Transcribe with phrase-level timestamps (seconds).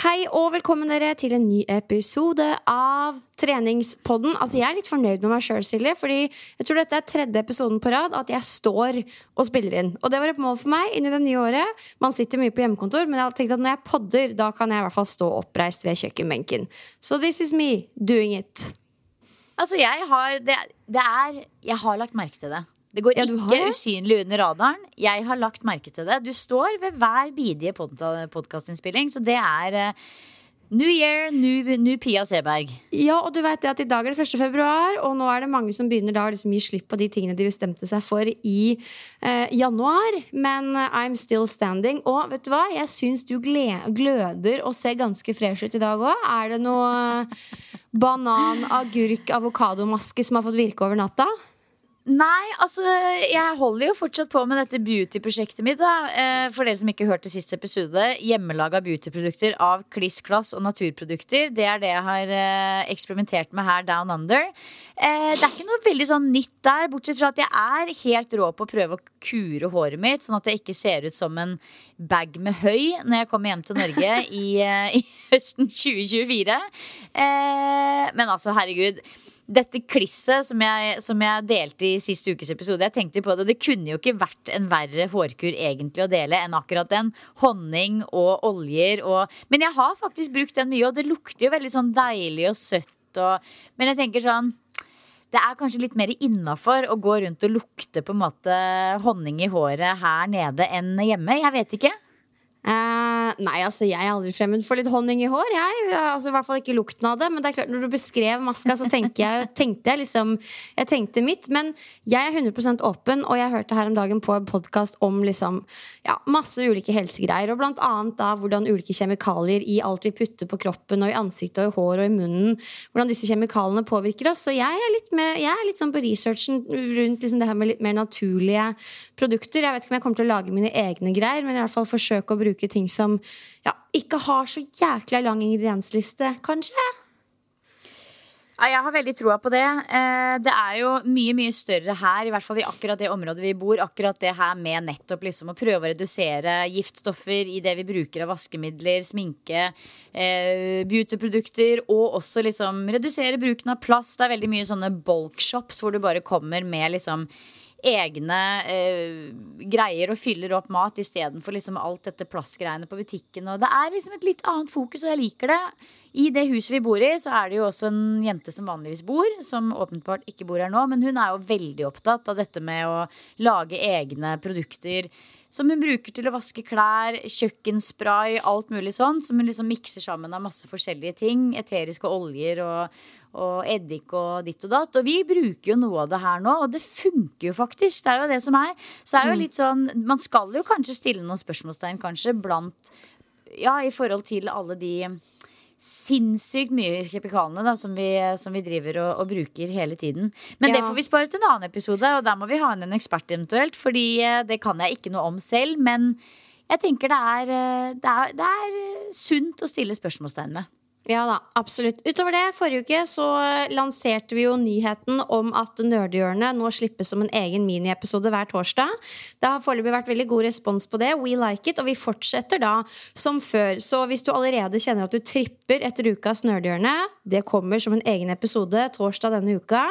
[0.00, 4.32] Hei og velkommen dere til en ny episode av Treningspodden.
[4.40, 7.42] Altså Jeg er litt fornøyd med meg sjøl, Silje, fordi jeg tror dette er tredje
[7.44, 9.90] episoden på rad at jeg står og spiller inn.
[10.00, 11.84] Og det var et mål for meg inn i det nye året.
[12.00, 14.72] Man sitter mye på hjemmekontor, men jeg har tenkt at når jeg podder, da kan
[14.72, 16.64] jeg i hvert fall stå oppreist ved kjøkkenbenken.
[17.04, 18.70] So this is me doing it.
[19.60, 20.56] Altså, jeg har det,
[20.88, 21.42] det er
[21.74, 22.64] Jeg har lagt merke til det.
[22.90, 23.70] Det går Ja, har ikke det?
[23.70, 24.82] usynlig under radaren.
[24.98, 26.24] Jeg har lagt merke til det.
[26.24, 29.92] Du står ved hver bidige podkastinnspilling, så det er eh,
[30.70, 32.70] New year, new, new Pia Seberg.
[32.94, 34.36] Ja, og du vet det at i dag er det 1.
[34.38, 37.08] februar, og nå er det mange som begynner da å liksom gi slipp på de
[37.10, 40.20] tingene de bestemte seg for i eh, januar.
[40.30, 41.98] Men eh, I'm still standing.
[42.06, 42.68] Og vet du hva?
[42.70, 46.22] Jeg syns du gløder og ser ganske fresh ut i dag òg.
[46.38, 46.86] Er det noe
[47.24, 47.38] eh,
[47.90, 51.26] banan, agurk, avokadomaske som har fått virke over natta?
[52.08, 52.80] Nei, altså
[53.28, 55.76] jeg holder jo fortsatt på med dette beauty-prosjektet mitt.
[55.78, 58.00] da eh, For dere som ikke hørte siste episode.
[58.24, 61.52] Hjemmelaga beautyprodukter av kliss klass og naturprodukter.
[61.52, 64.48] Det er det jeg har eh, eksperimentert med her down under.
[64.96, 68.36] Eh, det er ikke noe veldig sånn nytt der, bortsett fra at jeg er helt
[68.40, 71.36] rå på å prøve å kure håret mitt, sånn at det ikke ser ut som
[71.36, 71.58] en
[72.00, 74.46] bag med høy når jeg kommer hjem til Norge i,
[74.96, 76.62] i høsten 2024.
[77.12, 79.04] Eh, men altså, herregud
[79.50, 83.48] dette klisset som jeg, som jeg delte i siste ukes episode, jeg tenkte på det,
[83.48, 87.10] det kunne jo ikke vært en verre hårkur egentlig å dele enn akkurat den.
[87.42, 91.54] Honning og oljer og Men jeg har faktisk brukt den mye, og det lukter jo
[91.54, 94.52] veldig sånn deilig og søtt og Men jeg tenker sånn
[95.30, 98.54] det er kanskje litt mer innafor å gå rundt og lukte på en måte
[99.04, 101.36] honning i håret her nede enn hjemme.
[101.38, 101.92] Jeg vet ikke.
[102.60, 105.48] Eh, nei, altså jeg er aldri fremmed for litt honning i hår.
[105.54, 107.30] Jeg, altså, I hvert fall ikke lukten av det.
[107.32, 109.12] Men det er klart, når du beskrev maska, så jeg,
[109.60, 110.34] tenkte jeg liksom
[110.76, 111.48] Jeg tenkte mitt.
[111.52, 111.72] Men
[112.08, 115.62] jeg er 100% åpen, og jeg hørte her om dagen på en podkast om liksom
[116.06, 117.54] ja, masse ulike helsegreier.
[117.54, 121.16] Og blant annet da hvordan ulike kjemikalier i alt vi putter på kroppen og i
[121.16, 122.60] ansiktet og i hår og i munnen,
[122.92, 124.44] hvordan disse kjemikaliene påvirker oss.
[124.44, 127.56] Så jeg er litt, med, jeg er litt sånn på researchen rundt liksom det her
[127.56, 128.68] med litt mer naturlige
[129.16, 129.64] produkter.
[129.64, 131.72] Jeg vet ikke om jeg kommer til å lage mine egne greier, men i hvert
[131.72, 133.18] fall forsøke å bruke ting som
[133.66, 136.88] ja, ikke har så jækla lang ingrediensliste, kanskje.
[138.60, 139.64] Ja, jeg har veldig troa på det.
[139.88, 143.40] Eh, Det er jo mye mye større her, i hvert fall i akkurat det området
[143.40, 143.80] vi bor.
[143.80, 148.26] Akkurat det her med nettopp liksom å prøve å redusere giftstoffer i det vi bruker
[148.26, 149.72] av vaskemidler, sminke,
[150.12, 154.18] eh, beautyprodukter, og også liksom redusere bruken av plast.
[154.18, 157.28] Det er veldig mye sånne bulkshops hvor du bare kommer med liksom
[157.86, 159.30] egne eh,
[159.70, 163.48] greier og fyller opp mat istedenfor liksom alt dette plastgreiene på butikken.
[163.52, 165.60] Og det er liksom et litt annet fokus, og jeg liker det.
[166.12, 169.04] I det huset vi bor i, så er det jo også en jente som vanligvis
[169.06, 170.80] bor, som åpenbart ikke bor her nå.
[170.90, 173.04] Men hun er jo veldig opptatt av dette med å
[173.46, 175.06] lage egne produkter
[175.50, 179.20] som hun bruker til å vaske klær, kjøkkenspray, alt mulig sånn.
[179.22, 181.48] Som hun liksom mikser sammen av masse forskjellige ting.
[181.58, 183.00] Eteriske oljer og,
[183.38, 184.98] og eddik og ditt og datt.
[185.00, 188.02] Og vi bruker jo noe av det her nå, og det funker jo faktisk.
[188.06, 188.74] Det er jo det som er.
[189.02, 189.42] Så det er jo Mm.
[189.42, 192.90] litt sånn Man skal jo kanskje stille noen spørsmålstegn, kanskje, blant
[193.58, 195.08] Ja, i forhold til alle de
[195.80, 198.10] sinnssykt mye kjemikalene da, som, vi,
[198.40, 200.28] som vi driver og, og bruker hele tiden.
[200.60, 202.84] Men det får vi spare til en annen episode, og der må vi ha inn
[202.84, 203.78] en ekspert eventuelt.
[203.80, 205.80] Fordi eh, det kan jeg ikke noe om selv.
[205.80, 206.12] Men
[206.70, 210.68] jeg tenker det er, eh, det er, det er eh, sunt å stille spørsmålstegn med.
[211.08, 212.02] Ja da, absolutt.
[212.04, 213.24] Utover det, forrige uke så
[213.72, 218.92] lanserte vi jo nyheten om at Nerdehjørnet nå slippes som en egen miniepisode hver torsdag.
[219.40, 221.14] Det har foreløpig vært veldig god respons på det.
[221.22, 221.80] We like it.
[221.80, 222.74] Og vi fortsetter da
[223.16, 223.80] som før.
[223.80, 226.92] Så hvis du allerede kjenner at du tripper etter ukas Nerdehjørne,
[227.24, 229.88] det kommer som en egen episode torsdag denne uka.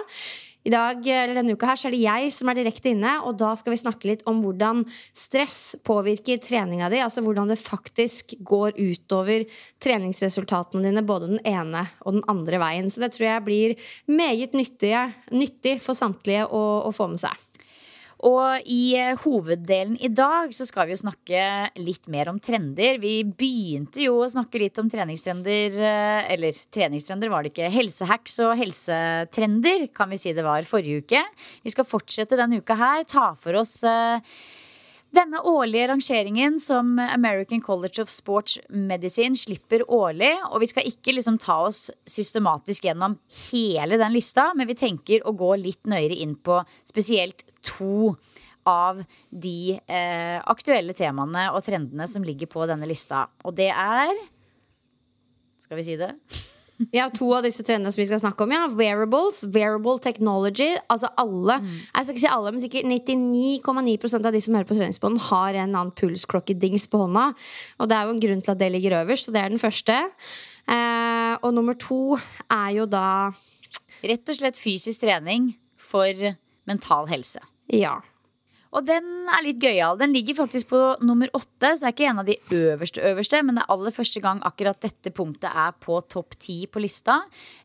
[0.69, 3.39] I dag, eller Denne uka her så er det jeg som er direkte inne, og
[3.41, 4.83] da skal vi snakke litt om hvordan
[5.17, 6.99] stress påvirker treninga di.
[7.01, 9.47] Altså hvordan det faktisk går utover
[9.81, 12.93] treningsresultatene dine både den ene og den andre veien.
[12.93, 13.75] Så det tror jeg blir
[14.13, 17.48] meget nyttige, nyttig for samtlige å, å få med seg.
[18.27, 21.43] Og i eh, hoveddelen i dag så skal vi jo snakke
[21.79, 22.99] litt mer om trender.
[22.99, 28.39] Vi begynte jo å snakke litt om treningstrender, eh, eller treningstrender var det ikke, helsehacks
[28.43, 31.23] og helsetrender, kan vi si det var forrige uke.
[31.63, 34.19] Vi skal fortsette denne uka her, ta for oss eh,
[35.15, 40.31] denne årlige rangeringen som American College of Sports Medicine slipper årlig.
[40.51, 43.17] Og vi skal ikke liksom ta oss systematisk gjennom
[43.49, 48.13] hele den lista, men vi tenker å gå litt nøyere inn på spesielt to
[48.69, 53.25] av de eh, aktuelle temaene og trendene som ligger på denne lista.
[53.45, 54.13] Og det er
[55.59, 56.13] Skal vi si det?
[56.95, 58.53] Ja, To av disse trendene som vi skal snakke om.
[58.55, 60.69] ja Wearables, wearable technology.
[60.89, 64.77] Altså alle, jeg skal ikke si alle, men sikkert 99,9% av de som hører på
[64.77, 67.33] treningsbånden, har en annen pulsklokkedings på hånda.
[67.79, 69.61] Og det er jo en grunn til at det ligger øverst, så det er den
[69.61, 69.97] første.
[70.69, 72.17] Eh, og nummer to
[72.49, 73.31] er jo da
[73.99, 76.15] Rett og slett fysisk trening for
[76.69, 77.41] mental helse.
[77.67, 77.97] Ja.
[78.69, 79.97] Og den er litt gøyal.
[79.97, 83.41] Den ligger faktisk på nummer åtte, så det er ikke en av de øverste, øverste,
[83.45, 87.15] men det er aller første gang akkurat dette punktet er på topp ti på lista.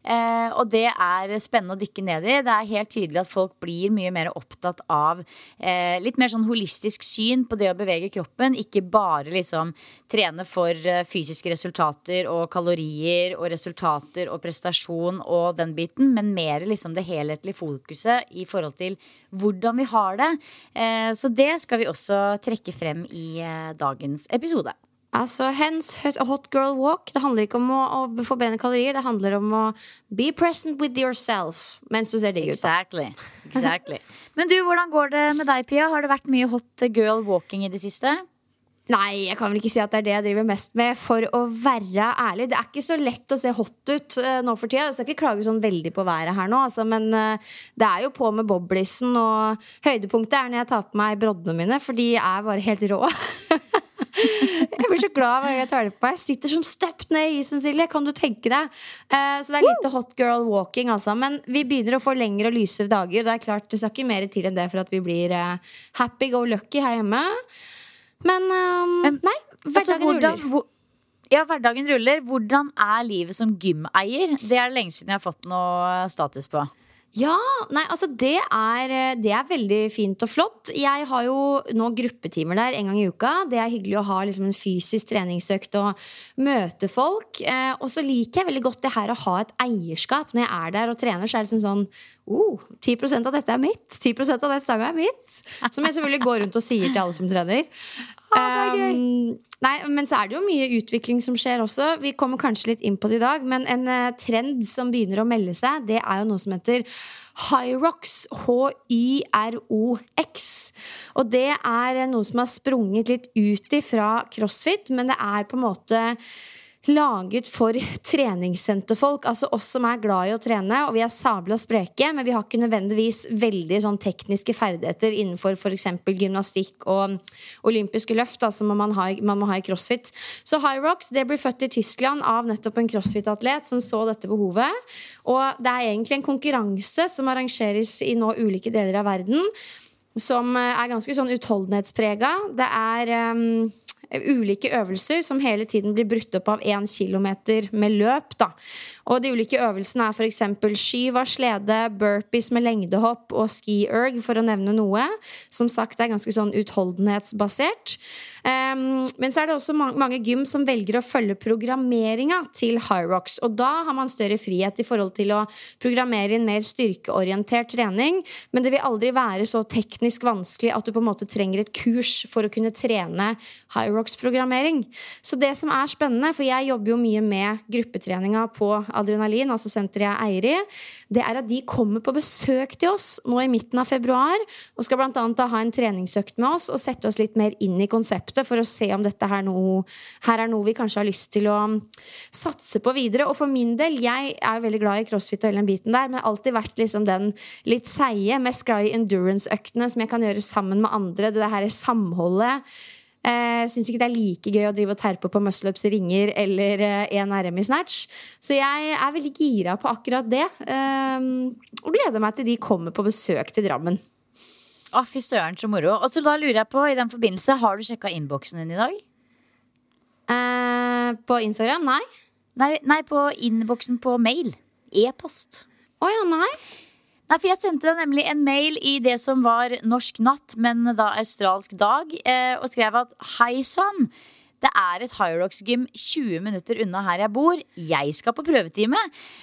[0.00, 2.38] Eh, og det er spennende å dykke ned i.
[2.46, 6.46] Det er helt tydelig at folk blir mye mer opptatt av eh, litt mer sånn
[6.48, 8.56] holistisk syn på det å bevege kroppen.
[8.56, 9.74] Ikke bare liksom
[10.08, 16.32] trene for eh, fysiske resultater og kalorier og resultater og prestasjon og den biten, men
[16.32, 18.96] mer liksom det helhetlige fokuset i forhold til
[19.36, 20.32] hvordan vi har det.
[20.72, 24.75] Eh, så det skal vi også trekke frem i eh, dagens episode.
[25.14, 27.12] Altså, hens hot girl walk.
[27.14, 28.96] Det handler ikke om å, å forbrenne kalorier.
[28.96, 29.62] Det handler om å
[30.11, 32.56] be present with yourself mens du ser digg ut.
[32.56, 33.06] Exactly.
[33.52, 34.00] exactly.
[34.35, 35.87] Men du, hvordan går det med deg, Pia?
[35.93, 38.17] Har det vært mye hot girl walking i det siste?
[38.92, 41.25] Nei, jeg kan vel ikke si at det er det jeg driver mest med, for
[41.32, 42.50] å være ærlig.
[42.50, 44.90] Det er ikke så lett å se hot ut uh, nå for tida.
[44.90, 48.02] Jeg skal ikke klage sånn veldig på været her nå, altså, men uh, det er
[48.04, 49.14] jo på med boblisen.
[49.16, 52.84] og høydepunktet er når jeg tar på meg broddene mine, for de er bare helt
[52.90, 52.98] rå.
[54.75, 56.19] jeg blir så glad hver gang jeg tar det på meg.
[56.19, 57.87] Jeg sitter som støpt ned i isen, Silje.
[57.88, 58.69] Kan du tenke deg?
[59.08, 61.16] Uh, så det er litt hot girl walking, altså.
[61.16, 63.25] Men vi begynner å få lengre og lysere dager.
[63.25, 65.32] Det er klart, det skal ikke mer til enn det for at vi blir
[66.02, 67.25] happy go lucky her hjemme.
[68.25, 69.37] Men, um, nei.
[69.65, 70.49] Altså, hverdagen hvordan, ruller.
[70.53, 70.65] hvor,
[71.32, 72.23] ja, hverdagen ruller.
[72.25, 74.38] Hvordan er livet som gymeier?
[74.41, 76.65] Det er det lenge siden jeg har fått noe status på.
[77.15, 77.37] Ja,
[77.71, 80.73] nei, altså det er, eh, det er veldig fint og flott.
[80.75, 81.37] Jeg har jo
[81.71, 83.45] nå gruppetimer der en gang i uka.
[83.47, 86.00] Det er hyggelig å ha liksom en fysisk treningsøkt og
[86.43, 87.38] møte folk.
[87.38, 90.35] Eh, og så liker jeg veldig godt det her å ha et eierskap.
[90.35, 91.87] Når jeg er der og trener, så er det liksom sånn
[92.26, 93.88] oh, 10% av dette er mitt.
[93.99, 95.40] 10% av den stanga er mitt.
[95.71, 97.64] Som jeg selvfølgelig går rundt og sier til alle som trener.
[98.35, 101.87] Um, nei, men så er det jo mye utvikling som skjer også.
[102.02, 105.23] Vi kommer kanskje litt inn på det i dag, men en eh, trend som begynner
[105.23, 106.81] å melde seg, det er jo noe som heter
[107.49, 108.26] Hyrox.
[108.45, 110.35] H-y-r-o-x.
[111.21, 115.57] Og det er noe som har sprunget litt ut ifra CrossFit, men det er på
[115.59, 116.00] en måte
[116.91, 119.26] laget for treningssenterfolk.
[119.31, 122.35] Altså oss som er glad i å trene, og vi er sabla spreke, men vi
[122.35, 125.87] har ikke nødvendigvis veldig sånn tekniske ferdigheter innenfor f.eks.
[126.07, 127.17] gymnastikk og
[127.69, 130.11] olympiske løft, som man, har, man må ha i crossfit.
[130.45, 134.29] Så High Rocks det blir født i Tyskland av nettopp en crossfit-atlet som så dette
[134.31, 134.93] behovet.
[135.31, 139.41] Og det er egentlig en konkurranse som arrangeres i nå ulike deler av verden
[140.21, 142.31] som er ganske sånn utholdenhetsprega.
[142.55, 143.73] Det er um,
[144.23, 148.37] ulike øvelser som hele tiden blir brutt opp av én kilometer med løp.
[148.40, 148.52] Da.
[149.11, 150.42] Og de ulike øvelsene er f.eks.
[150.80, 155.04] skyv av slede, burpees med lengdehopp og ski-erg, for å nevne noe.
[155.52, 157.99] Som sagt det er ganske sånn utholdenhetsbasert.
[158.44, 163.38] Um, men så er det også mange gym som velger å følge programmeringa til Hyrox.
[163.44, 165.44] Og da har man større frihet i forhold til å
[165.80, 168.20] programmere inn mer styrkeorientert trening.
[168.52, 171.73] Men det vil aldri være så teknisk vanskelig at du på en måte trenger et
[171.76, 173.32] kurs for å kunne trene
[173.76, 174.84] Hyrox-programmering.
[175.25, 179.70] Så det som er spennende, for jeg jobber jo mye med gruppetreninga på Adrenalin, altså
[179.72, 180.56] senteret jeg eier i,
[181.14, 184.34] det er at de kommer på besøk til oss nå i midten av februar
[184.74, 185.24] og skal bl.a.
[185.50, 188.66] ha en treningsøkt med oss og sette oss litt mer inn i konseptet for å
[188.68, 189.82] se om dette her, noe,
[190.28, 191.58] her er noe vi kanskje har lyst til å
[192.34, 193.28] satse på videre.
[193.28, 196.10] Og for min del, jeg er veldig glad i crossfit og hele den biten der,
[196.10, 197.32] men har alltid vært liksom den
[197.68, 201.32] litt seige, mest glad i endurance-øktene som jeg kan gjøre sammen med andre.
[201.34, 202.64] Det her samholdet.
[203.25, 206.83] Eh, syns ikke det er like gøy å drive og terpe på muscleups ringer eller
[207.09, 208.02] én eh, RM i snatch.
[208.37, 210.45] Så jeg er veldig gira på akkurat det.
[210.61, 211.31] Eh,
[211.81, 213.97] og gleder meg til de kommer på besøk til Drammen.
[214.95, 215.97] Å, fy søren, så moro.
[215.97, 218.78] Og så da lurer jeg på, i den forbindelse, har du sjekka innboksen din i
[218.78, 219.00] dag?
[220.31, 221.88] Eh, på Instagram?
[221.88, 222.02] Nei.
[222.61, 224.52] Nei, nei på innboksen på mail.
[224.95, 225.64] E-post.
[225.99, 226.52] Å oh, ja, nei.
[227.25, 230.85] Nei, for Jeg sendte deg nemlig en mail i det som var norsk natt, men
[230.99, 234.11] da australsk dag, eh, og skrev at hei sann.
[234.64, 237.61] Det er et Hyrox-gym 20 minutter unna her jeg bor.
[237.76, 238.97] Jeg skal på prøvetime.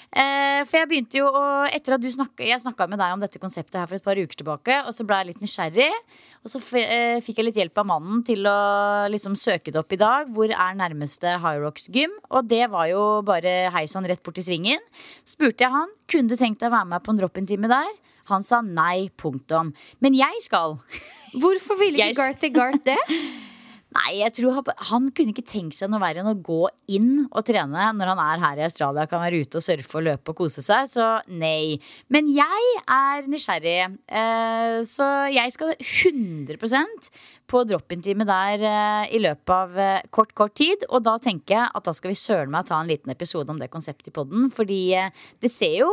[0.09, 3.21] Eh, for jeg begynte jo å Etter at du snakka, jeg snakka med deg om
[3.21, 5.89] dette konseptet her for et par uker tilbake, og så ble jeg litt nysgjerrig.
[6.41, 8.55] Og så eh, fikk jeg litt hjelp av mannen til å
[9.13, 10.31] liksom søke det opp i dag.
[10.33, 12.17] Hvor er nærmeste Hyrox-gym?
[12.33, 14.81] Og det var jo bare heisan rett bort i svingen.
[15.21, 17.93] Spurte jeg han kunne du tenkt deg å være med på en drop-in-time der.
[18.33, 19.69] Han sa nei, punktum.
[20.01, 20.79] Men jeg skal.
[21.37, 22.99] Hvorfor ville ikke Garthy Gart det?
[23.91, 26.61] Nei, jeg tror Han kunne ikke tenkt seg noe verre enn å gå
[26.95, 30.05] inn og trene når han er her i Australia, kan være ute og surfe og
[30.07, 30.87] løpe og kose seg.
[30.91, 31.75] Så nei.
[32.13, 33.75] Men jeg er nysgjerrig,
[34.07, 37.11] eh, så jeg skal 100%
[37.51, 40.87] på drop-in-time der eh, i løpet av eh, kort, kort tid.
[40.89, 43.59] Og da tenker jeg at da skal vi søren meg ta en liten episode om
[43.59, 44.47] det konseptet i poden.
[44.55, 44.81] Fordi
[45.43, 45.91] det ser jo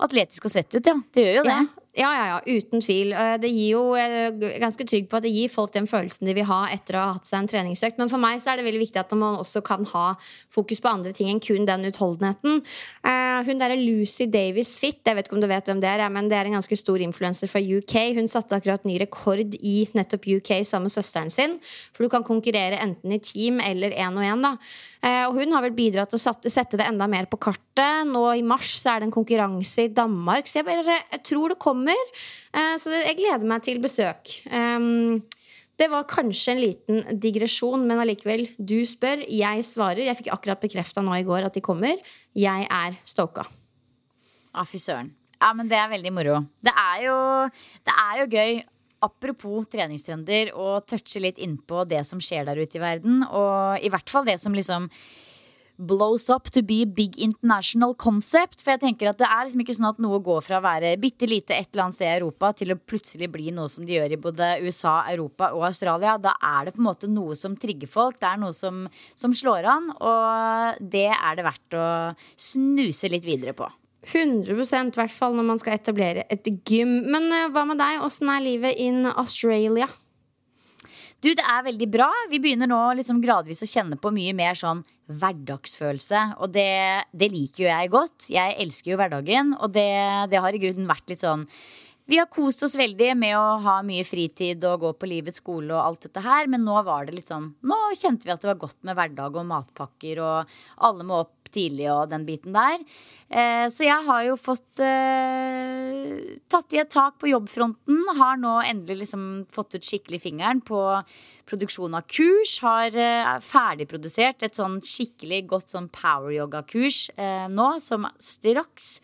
[0.00, 0.96] atletisk og svett ut, ja.
[1.12, 1.62] Det gjør jo det.
[1.64, 1.83] Ja.
[1.94, 3.12] Ja, ja, ja, uten tvil.
[3.14, 6.26] Eh, det gir jo, jeg er ganske trygg på at det gir folk den følelsen
[6.26, 8.00] de vil ha etter å ha hatt seg en treningsøkt.
[8.02, 10.16] Men for meg så er det veldig viktig at man også kan ha
[10.50, 12.64] fokus på andre ting enn kun den utholdenheten.
[13.06, 16.02] Uh, hun derre Lucy Davis Fit, jeg vet ikke om du vet hvem det er,
[16.10, 17.94] men det er en ganske stor influenser fra UK.
[18.18, 21.60] Hun satte akkurat ny rekord i nettopp UK sammen med søsteren sin.
[21.94, 24.42] For du kan konkurrere enten i team eller én og én.
[24.42, 24.58] Uh,
[25.28, 28.08] og hun har vel bidratt til å sette det enda mer på kartet.
[28.08, 31.52] Nå i mars så er det en konkurranse i Danmark, så jeg, bare, jeg tror
[31.52, 32.12] det kommer.
[32.54, 34.32] Eh, så jeg gleder meg til besøk.
[35.74, 38.46] Det var kanskje en liten digresjon, men allikevel.
[38.58, 40.04] Du spør, jeg svarer.
[40.06, 41.98] Jeg fikk akkurat bekrefta nå i går at de kommer.
[42.38, 43.42] Jeg er stoka.
[44.54, 45.10] Ah, fy søren.
[45.40, 46.38] Ja, men det er veldig moro.
[46.62, 47.16] Det er jo,
[47.84, 48.62] det er jo gøy
[49.04, 53.22] apropos treningstrender, å touche litt innpå det som skjer der ute i verden.
[53.28, 54.90] Og i hvert fall det som liksom
[55.76, 58.62] blows up to be big international concept.
[58.62, 60.94] For jeg tenker at det er liksom ikke sånn at noe går fra å være
[61.02, 63.96] bitte lite et eller annet sted i Europa til å plutselig bli noe som de
[63.96, 66.16] gjør i både USA, Europa og Australia.
[66.22, 68.20] Da er det på en måte noe som trigger folk.
[68.22, 68.84] Det er noe som,
[69.18, 69.90] som slår an.
[69.98, 71.88] Og det er det verdt å
[72.38, 73.70] snuse litt videre på.
[74.04, 77.00] 100% i hvert fall når man skal etablere et gym.
[77.10, 78.02] Men uh, hva med deg?
[78.04, 79.88] Åssen er livet in Australia?
[81.24, 82.10] Du, det er veldig bra.
[82.28, 86.24] Vi begynner nå liksom gradvis å kjenne på mye mer sånn hverdagsfølelse.
[86.44, 86.68] Og det,
[87.16, 88.28] det, liker jo jeg godt.
[88.32, 89.54] Jeg elsker jo hverdagen.
[89.56, 89.88] Og det,
[90.32, 91.48] det har i grunnen vært litt sånn
[92.04, 95.72] vi har kost oss veldig med å ha mye fritid og gå på livets skole
[95.72, 98.50] og alt dette her, men nå var det litt sånn Nå kjente vi at det
[98.50, 102.82] var godt med hverdag og matpakker, og alle må opp tidlig og den biten der.
[103.30, 108.02] Eh, så jeg har jo fått eh, tatt i et tak på jobbfronten.
[108.18, 110.80] Har nå endelig liksom fått ut skikkelig fingeren på
[111.48, 112.58] produksjon av kurs.
[112.64, 117.06] Har eh, ferdigprodusert et sånn skikkelig godt sånn power yoga-kurs
[117.50, 118.98] nå, som straks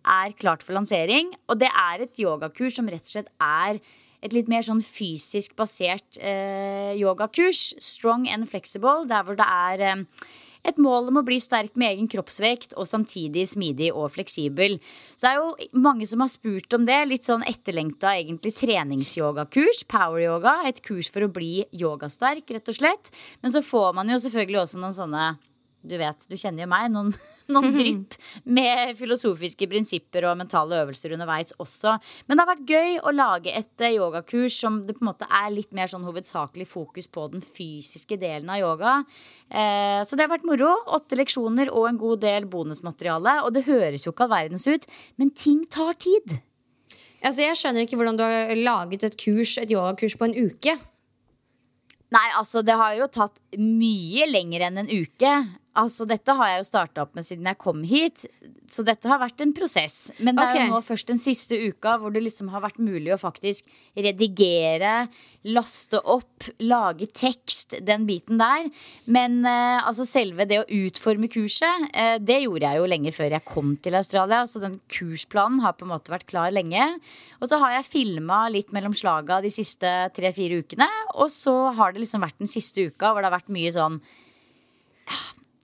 [0.00, 1.32] er klart for lansering.
[1.48, 3.80] Og det er et yogakurs som rett og slett er
[4.20, 7.70] et litt mer sånn fysisk basert eh, yogakurs.
[7.80, 10.28] Strong and flexible, der hvor det er eh,
[10.66, 14.78] et mål om å bli sterk med egen kroppsvekt og samtidig smidig og fleksibel.
[15.16, 16.98] Så det er jo mange som har spurt om det.
[17.08, 19.84] Litt sånn etterlengta egentlig treningsyogakurs.
[19.90, 20.60] Power-yoga.
[20.68, 23.12] Et kurs for å bli yogasterk, rett og slett.
[23.44, 25.30] Men så får man jo selvfølgelig også noen sånne
[25.80, 27.12] du vet, du kjenner jo meg, noen,
[27.54, 28.16] noen drypp
[28.52, 31.94] med filosofiske prinsipper og mentale øvelser underveis også.
[32.28, 35.28] Men det har vært gøy å lage et eh, yogakurs som det på en måte
[35.28, 38.98] er litt mer sånn hovedsakelig fokus på den fysiske delen av yoga.
[39.48, 40.74] Eh, så det har vært moro.
[40.98, 43.40] Åtte leksjoner og en god del bonusmateriale.
[43.46, 44.86] Og det høres jo ikke all verdens ut,
[45.20, 46.40] men ting tar tid.
[47.20, 50.76] Altså, jeg skjønner ikke hvordan du har laget et kurs, et yogakurs på en uke.
[52.10, 55.34] Nei, altså det har jo tatt mye lenger enn en uke.
[55.78, 58.24] Altså, dette har jeg jo starta opp med siden jeg kom hit.
[58.70, 60.12] Så dette har vært en prosess.
[60.22, 63.10] Men det er jo nå først den siste uka hvor det liksom har vært mulig
[63.14, 63.66] å faktisk
[63.98, 65.08] redigere,
[65.50, 68.68] laste opp, lage tekst, den biten der.
[69.10, 73.34] Men eh, altså selve det å utforme kurset, eh, det gjorde jeg jo lenge før
[73.38, 74.44] jeg kom til Australia.
[74.50, 76.92] Så den kursplanen har på en måte vært klar lenge.
[77.38, 80.90] Og så har jeg filma litt mellom slaga de siste tre-fire ukene.
[81.18, 84.02] Og så har det liksom vært den siste uka hvor det har vært mye sånn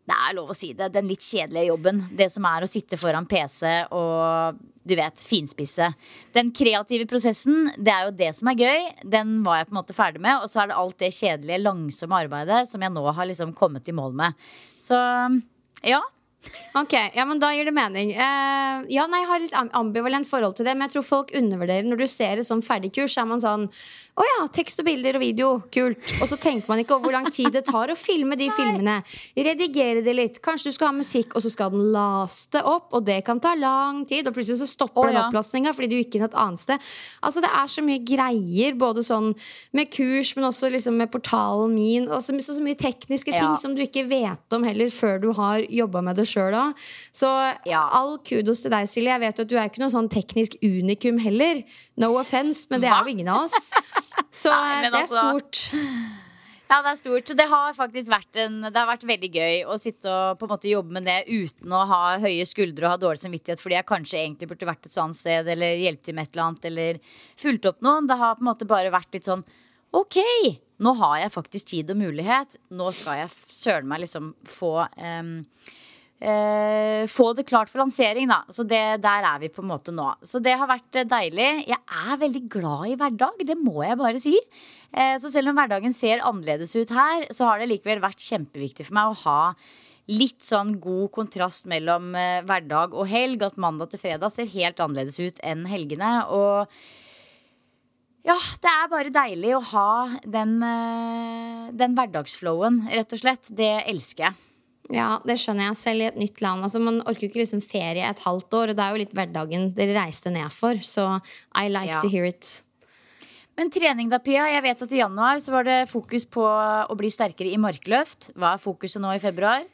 [0.06, 2.04] det er lov å si det, den litt kjedelige jobben.
[2.14, 5.88] Det som er å sitte foran PC og du vet, finspisse.
[6.36, 8.84] Den kreative prosessen, det er jo det som er gøy.
[9.02, 10.44] Den var jeg på en måte ferdig med.
[10.44, 13.90] Og så er det alt det kjedelige, langsomme arbeidet som jeg nå har liksom kommet
[13.90, 14.46] i mål med.
[14.78, 15.00] Så
[15.82, 16.04] ja.
[16.76, 18.10] Ok, ja, men Da gir det mening.
[18.12, 21.86] Uh, ja, nei, Jeg har litt ambivalent forhold til det, men jeg tror folk undervurderer
[21.88, 23.14] når du ser et sånn ferdigkurs.
[23.16, 23.64] Så er man sånn
[24.16, 25.98] Å ja, tekst og bilder og video, kult.
[26.22, 28.94] Og så tenker man ikke over hvor lang tid det tar å filme de filmene.
[29.36, 30.38] Redigere det litt.
[30.44, 33.52] Kanskje du skal ha musikk, og så skal den laste opp, og det kan ta
[33.58, 34.24] lang tid.
[34.30, 36.86] Og plutselig så stopper den opplastninga fordi du gikk inn et annet sted.
[37.20, 39.32] Altså Det er så mye greier, både sånn
[39.76, 42.08] med kurs, men også liksom med portalen min.
[42.08, 43.54] Og så, så, så mye tekniske ting Ja.
[43.60, 46.84] som du ikke vet om heller før du har jobba med det sjøl òg.
[47.14, 47.30] Så
[47.66, 47.86] Ja.
[47.92, 49.14] all kudos til deg, Silje.
[49.14, 51.62] Jeg vet at du er ikke noe sånn teknisk unikum heller.
[51.96, 53.70] No offense, men det er jo ingen av oss.
[54.30, 56.22] Så Nei, det er altså- stort.
[56.68, 57.28] Ja, det er stort.
[57.30, 60.48] Så det har faktisk vært, en, det har vært veldig gøy å sitte og på
[60.48, 63.76] en måte jobbe med det uten å ha høye skuldre og ha dårlig samvittighet fordi
[63.78, 66.64] jeg kanskje egentlig burde vært et sånt sted eller hjulpet til med et eller annet
[66.72, 66.98] eller
[67.38, 68.08] fulgt opp noen.
[68.10, 69.44] Det har på en måte bare vært litt sånn
[69.94, 70.18] OK,
[70.82, 72.56] nå har jeg faktisk tid og mulighet.
[72.74, 75.46] Nå skal jeg søren meg liksom få em,
[76.20, 78.42] eh, få det klart for lansering, da.
[78.48, 80.08] Så det, der er vi på en måte nå.
[80.26, 81.48] Så det har vært eh, deilig.
[81.68, 84.36] Jeg er veldig glad i hverdag, det må jeg bare si.
[84.92, 88.88] Eh, så selv om hverdagen ser annerledes ut her, så har det likevel vært kjempeviktig
[88.88, 89.40] for meg å ha
[90.06, 93.42] litt sånn god kontrast mellom eh, hverdag og helg.
[93.48, 96.12] At mandag til fredag ser helt annerledes ut enn helgene.
[96.30, 96.70] Og
[98.26, 99.90] ja, det er bare deilig å ha
[100.24, 103.50] den, eh, den hverdagsflowen, rett og slett.
[103.54, 104.45] Det elsker jeg.
[104.92, 105.76] Ja, det skjønner jeg.
[105.80, 106.62] Selv i et nytt land.
[106.66, 109.74] Altså, man orker ikke liksom ferie et halvt år, og det er jo litt hverdagen
[109.74, 110.74] dere reiste ned for.
[110.86, 111.06] Så
[111.54, 112.00] I like Ja.
[112.00, 112.62] to hear it.
[113.56, 114.44] Men trening da, Pia.
[114.52, 118.30] Jeg vet at i januar så var det fokus på å bli sterkere i markløft.
[118.36, 119.64] Hva er fokuset nå i februar?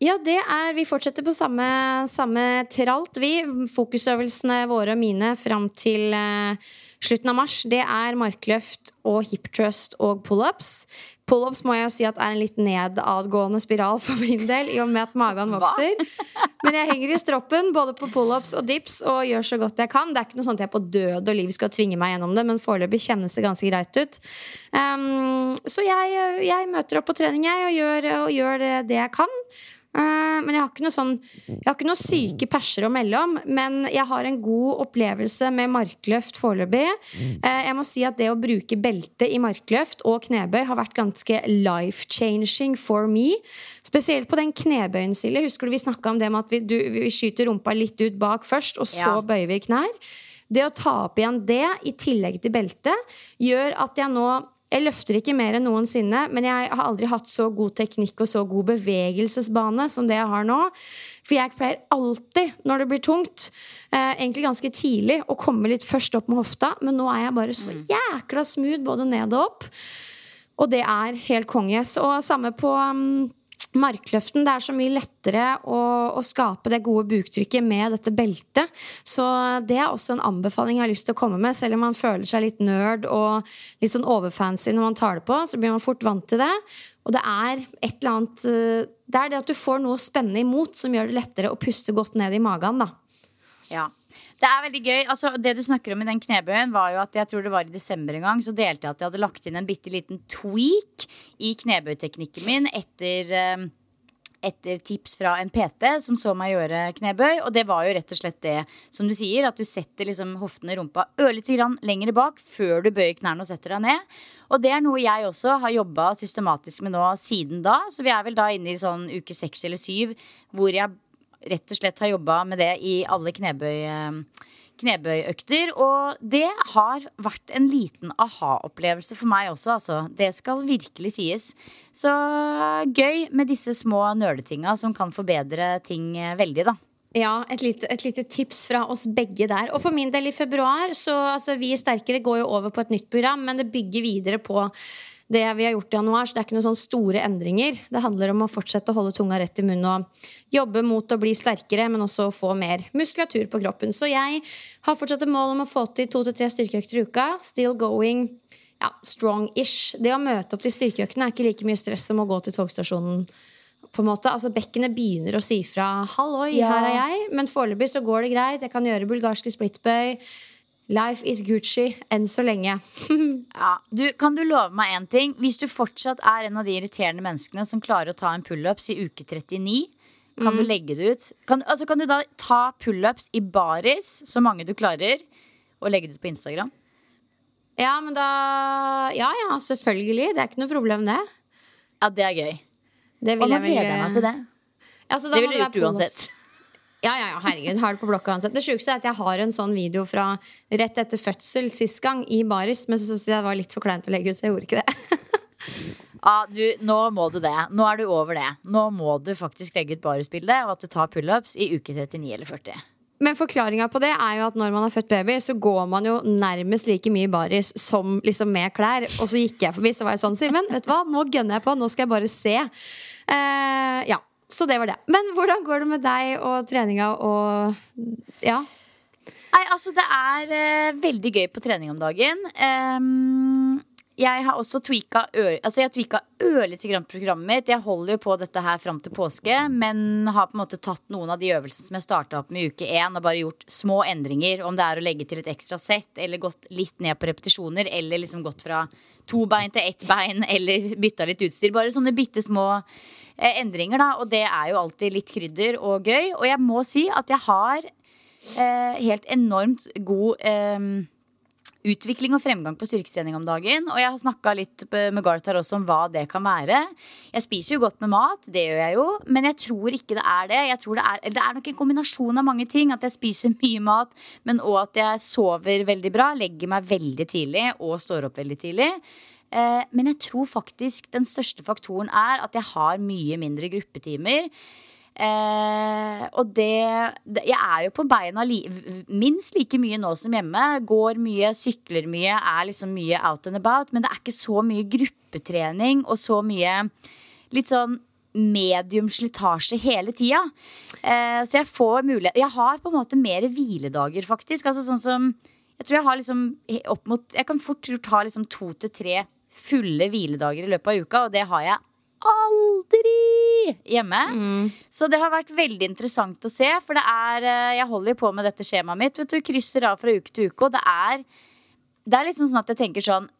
[0.00, 3.44] Ja, det er Vi fortsetter på samme, samme tralt, vi.
[3.70, 6.56] Fokusøvelsene våre og mine fram til eh,
[7.02, 10.84] slutten av mars, det er markløft og hip thrust og pullups.
[11.28, 14.80] Pullups må jeg jo si at er en litt nedadgående spiral for min del, i
[14.82, 16.02] og med at magen vokser.
[16.62, 19.92] Men jeg henger i stroppen både på pullups og dips og gjør så godt jeg
[19.92, 20.12] kan.
[20.12, 22.34] Det er ikke noe sånt at jeg på død og liv skal tvinge meg gjennom
[22.38, 24.18] det, men foreløpig kjennes det ganske greit ut.
[24.74, 29.00] Um, så jeg, jeg møter opp på trening, jeg, og gjør, og gjør det, det
[29.00, 29.38] jeg kan.
[29.92, 31.10] Uh, men jeg har ikke noe sånn
[31.44, 33.34] Jeg har ikke noe syke perser å melde om.
[33.44, 36.86] Men jeg har en god opplevelse med markløft foreløpig.
[37.42, 40.96] Uh, jeg må si at det å bruke belte i markløft og knebøy har vært
[40.98, 43.34] ganske life-changing for me.
[43.86, 45.44] Spesielt på den knebøyen, Silje.
[45.46, 48.18] Husker du vi snakka om det med at vi, du, vi skyter rumpa litt ut
[48.20, 49.20] bak først, og så Ja.
[49.20, 49.90] bøyer vi knær?
[50.52, 54.26] Det å ta opp igjen det i tillegg til beltet gjør at jeg nå
[54.72, 58.30] jeg løfter ikke mer enn noensinne, men jeg har aldri hatt så god teknikk og
[58.30, 60.58] så god bevegelsesbane som det jeg har nå.
[61.26, 63.50] For jeg pleier alltid, når det blir tungt,
[63.92, 67.36] eh, egentlig ganske tidlig, å komme litt først opp med hofta, men nå er jeg
[67.36, 69.68] bare så jækla smooth både ned og opp.
[70.62, 71.84] Og det er helt konge.
[72.00, 73.30] Og samme på um,
[73.78, 74.44] markløften.
[74.44, 75.80] Det er så mye lettere å,
[76.18, 78.72] å skape det gode buktrykket med dette beltet.
[79.04, 79.24] Så
[79.68, 81.56] det er også en anbefaling jeg har lyst til å komme med.
[81.56, 83.48] Selv om man føler seg litt nerd og
[83.82, 86.52] litt sånn overfancy når man tar det på, så blir man fort vant til det.
[87.06, 90.44] Og det er et eller annet eh, Det er det at du får noe spennende
[90.44, 92.84] imot som gjør det lettere å puste godt ned i magen.
[92.84, 92.92] da
[93.72, 93.88] Ja.
[94.42, 95.02] Det er veldig gøy.
[95.12, 97.68] Altså, det du snakker om i den knebøyen, var jo at jeg tror det var
[97.68, 100.18] i desember en gang, så delte jeg at jeg hadde lagt inn en bitte liten
[100.30, 101.06] tweak
[101.38, 103.70] i knebøyteknikken min etter um
[104.42, 107.42] etter tips fra en PT som så meg gjøre knebøy.
[107.46, 108.56] Og det var jo rett og slett det
[108.90, 112.90] som du sier, at du setter liksom hoftene rumpa ørlite grann lenger bak før du
[112.94, 114.18] bøyer knærne og setter deg ned.
[114.50, 117.78] Og det er noe jeg også har jobba systematisk med nå siden da.
[117.94, 120.16] Så vi er vel da inne i sånn uke seks eller syv
[120.50, 120.90] hvor jeg
[121.50, 124.24] rett og slett har jobba med det i alle knebøy
[124.82, 125.72] knebøyøkter.
[125.78, 129.98] Og det har vært en liten aha-opplevelse for meg også, altså.
[130.10, 131.50] Det skal virkelig sies.
[131.94, 132.12] Så
[132.88, 136.76] gøy med disse små nerdetinga som kan forbedre ting veldig, da.
[137.12, 139.68] Ja, et lite, et lite, tips fra oss begge der.
[139.76, 142.94] Og for min del i februar, så altså, Vi sterkere går jo over på et
[142.94, 144.64] nytt program, men det bygger videre på
[145.32, 146.26] det vi har gjort i januar.
[146.28, 147.78] Så det er ikke noen sånne store endringer.
[147.92, 151.20] Det handler om å fortsette å holde tunga rett i munnen og jobbe mot å
[151.20, 153.94] bli sterkere, men også å få mer muskulatur på kroppen.
[153.96, 154.42] Så jeg
[154.86, 157.28] har fortsatt et mål om å få til to til tre styrkeøkter i uka.
[157.44, 158.28] Still going
[158.82, 159.96] ja, strong-ish.
[160.02, 162.56] Det å møte opp til styrkeøktene er ikke like mye stress som å gå til
[162.56, 163.26] togstasjonen.
[163.92, 166.70] på en måte, altså Bekkenet begynner å si fra 'halloi, ja.
[166.70, 168.62] her er jeg', men foreløpig så går det greit.
[168.62, 170.16] Jeg kan gjøre bulgarske splitbøy.
[170.92, 172.74] Life is Gucci enn så lenge.
[173.62, 175.32] ja, du, kan du love meg én ting?
[175.40, 178.90] Hvis du fortsatt er en av de irriterende menneskene som klarer å ta en pullups
[178.92, 179.86] i uke 39,
[180.36, 180.58] kan mm.
[180.58, 181.30] du legge det ut?
[181.48, 185.24] Kan, altså, kan du da ta pullups i baris, så mange du klarer,
[185.80, 186.72] og legge det ut på Instagram?
[187.80, 188.28] Ja, men da
[189.16, 190.34] Ja ja, selvfølgelig.
[190.36, 191.16] Det er ikke noe problem, det.
[192.02, 192.54] Ja, det er gøy.
[193.22, 194.36] Det vil og nå gleder jeg meg til det.
[195.08, 196.28] Altså, det ville du gjort uansett.
[197.02, 198.52] Ja, ja, ja, herregud, har det på blokka uansett.
[198.54, 200.36] Det sjukeste er at jeg har en sånn video fra
[200.70, 203.82] rett etter fødsel sist gang i baris, men så syntes jeg det var litt for
[203.82, 205.18] kleint å legge ut, så jeg gjorde ikke det.
[206.28, 207.56] ja, du, nå må du det.
[207.74, 208.46] Nå er du over det.
[208.62, 212.36] Nå må du faktisk legge ut barisbildet og at du tar pullups i uke 39
[212.38, 212.88] eller 40.
[213.22, 216.06] Men forklaringa på det er jo at når man har født baby, så går man
[216.06, 219.06] jo nærmest like mye baris som liksom med klær.
[219.18, 221.58] Og så gikk jeg forbi, så var jeg sånn Simen, vet du hva, nå gønner
[221.58, 221.74] jeg på.
[221.78, 222.56] Nå skal jeg bare se.
[223.30, 224.98] Uh, ja, så det var det.
[225.12, 227.74] Men hvordan går det med deg og treninga og
[228.44, 228.62] Ja?
[229.52, 232.38] Nei, altså det er uh, veldig gøy på trening om dagen.
[232.56, 233.80] Um,
[234.20, 235.84] jeg har også tweaka altså
[236.42, 237.70] ørlite grann programmet mitt.
[237.70, 241.02] Jeg holder jo på dette her fram til påske, men har på en måte tatt
[241.12, 243.64] noen av de øvelsene som jeg starta opp med i uke én, og bare gjort
[243.72, 244.64] små endringer.
[244.66, 247.88] Om det er å legge til et ekstra sett, eller gått litt ned på repetisjoner,
[247.88, 248.84] eller liksom gått fra
[249.28, 251.72] to bein til ett bein, eller bytta litt utstyr.
[251.72, 252.84] Bare sånne bitte små eh,
[253.62, 254.10] endringer, da.
[254.22, 256.32] Og det er jo alltid litt krydder og gøy.
[256.38, 260.86] Og jeg må si at jeg har eh, helt enormt god eh,
[261.82, 263.88] utvikling og fremgang på styrketrening om dagen.
[263.90, 266.84] Og jeg har snakka litt med Garth her også om hva det kan være.
[267.32, 270.26] Jeg spiser jo godt med mat, det gjør jeg jo, men jeg tror ikke det
[270.34, 270.62] er det.
[270.84, 272.94] Det, er, det er nok en kombinasjon av mange ting.
[272.94, 274.14] At jeg spiser mye mat,
[274.48, 278.60] men òg at jeg sover veldig bra, legger meg veldig tidlig og står opp veldig
[278.62, 278.90] tidlig.
[279.52, 284.48] Eh, men jeg tror faktisk den største faktoren er at jeg har mye mindre gruppetimer.
[285.12, 288.62] Eh, og det, det, Jeg er jo på beina li,
[289.12, 290.62] minst like mye nå som hjemme.
[290.88, 293.92] Går mye, sykler mye, er liksom mye out and about.
[293.92, 296.80] Men det er ikke så mye gruppetrening og så mye
[297.52, 297.98] litt sånn
[298.32, 300.40] medium slitasje hele tida.
[301.02, 304.70] Eh, så jeg får mulighet Jeg har på en måte mer hviledager, faktisk.
[304.70, 305.34] Altså sånn som
[305.76, 306.42] Jeg tror jeg har liksom
[306.94, 309.20] opp mot Jeg kan fort ta liksom to til tre
[309.52, 311.80] fulle hviledager i løpet av uka, og det har jeg
[312.22, 314.22] aldri hjemme.
[314.32, 314.70] Mm.
[314.92, 316.68] Så det har vært veldig interessant å se.
[316.86, 319.18] For det er eh, Jeg holder jo på med dette skjemaet mitt.
[319.18, 320.68] Vet du, Krysser av fra uke til uke.
[320.68, 321.22] Og det er,
[322.06, 323.30] det er liksom sånn at jeg tenker sånn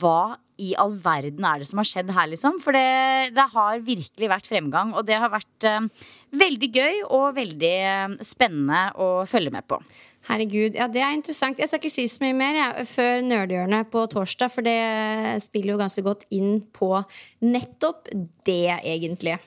[0.00, 2.58] Hva i all verden er det som har skjedd her, liksom?
[2.60, 4.92] For det, det har virkelig vært fremgang.
[4.92, 5.86] Og det har vært uh,
[6.36, 9.78] veldig gøy og veldig uh, spennende å følge med på.
[10.28, 11.58] Herregud, ja det er interessant.
[11.58, 14.76] Jeg skal ikke si så mye mer jeg, før Nerdehjørnet på torsdag, for det
[15.44, 16.92] spiller jo ganske godt inn på
[17.46, 18.10] nettopp
[18.46, 19.38] det, egentlig.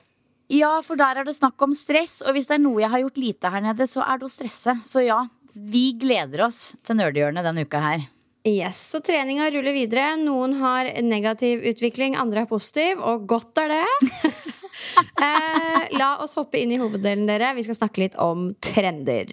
[0.52, 3.04] Ja, for der er det snakk om stress, og hvis det er noe jeg har
[3.04, 4.76] gjort lite her nede, så er det å stresse.
[4.84, 5.22] Så ja,
[5.54, 8.10] vi gleder oss til Nerdehjørnet denne uka her.
[8.44, 10.18] Yes, Så treninga ruller videre.
[10.20, 14.24] Noen har negativ utvikling, andre er positiv, og godt er det.
[15.24, 17.54] eh, la oss hoppe inn i hoveddelen, dere.
[17.56, 19.32] Vi skal snakke litt om trender.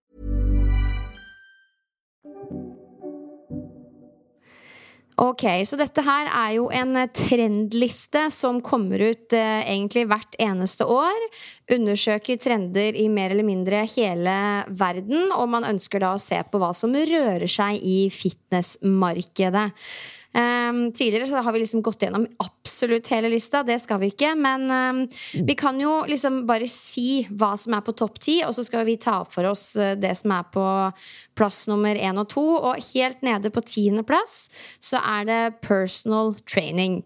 [5.21, 10.87] Ok, så dette her er jo en trendliste som kommer ut eh, egentlig hvert eneste
[10.89, 11.27] år.
[11.75, 14.33] Undersøker trender i mer eller mindre hele
[14.81, 19.67] verden, og man ønsker da å se på hva som rører seg i fitnessmarkedet.
[20.31, 23.63] Um, tidligere så har vi liksom gått gjennom absolutt hele lista.
[23.67, 24.31] Det skal vi ikke.
[24.39, 25.01] Men um,
[25.47, 28.85] vi kan jo liksom bare si hva som er på topp ti, og så skal
[28.87, 30.65] vi ta opp for oss uh, det som er på
[31.35, 32.45] plass nummer én og to.
[32.61, 34.45] Og helt nede på tiendeplass
[34.79, 37.01] så er det personal training.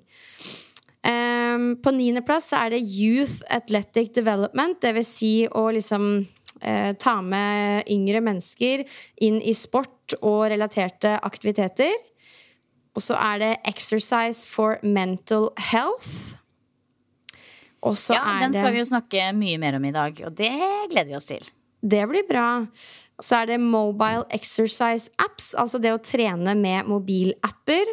[1.06, 5.10] Um, på niendeplass er det Youth Athletic Development, dvs.
[5.18, 8.86] Si å liksom uh, ta med yngre mennesker
[9.26, 11.94] inn i sport og relaterte aktiviteter.
[12.95, 16.39] Og så er det Exercise for Mental Health.
[17.86, 20.34] Og så ja, den skal det, vi jo snakke mye mer om i dag, og
[20.38, 20.53] det
[20.89, 21.43] gleder vi oss til.
[21.86, 22.65] Det blir bra.
[23.21, 27.91] Så er det Mobile Exercise Apps, altså det å trene med mobilapper.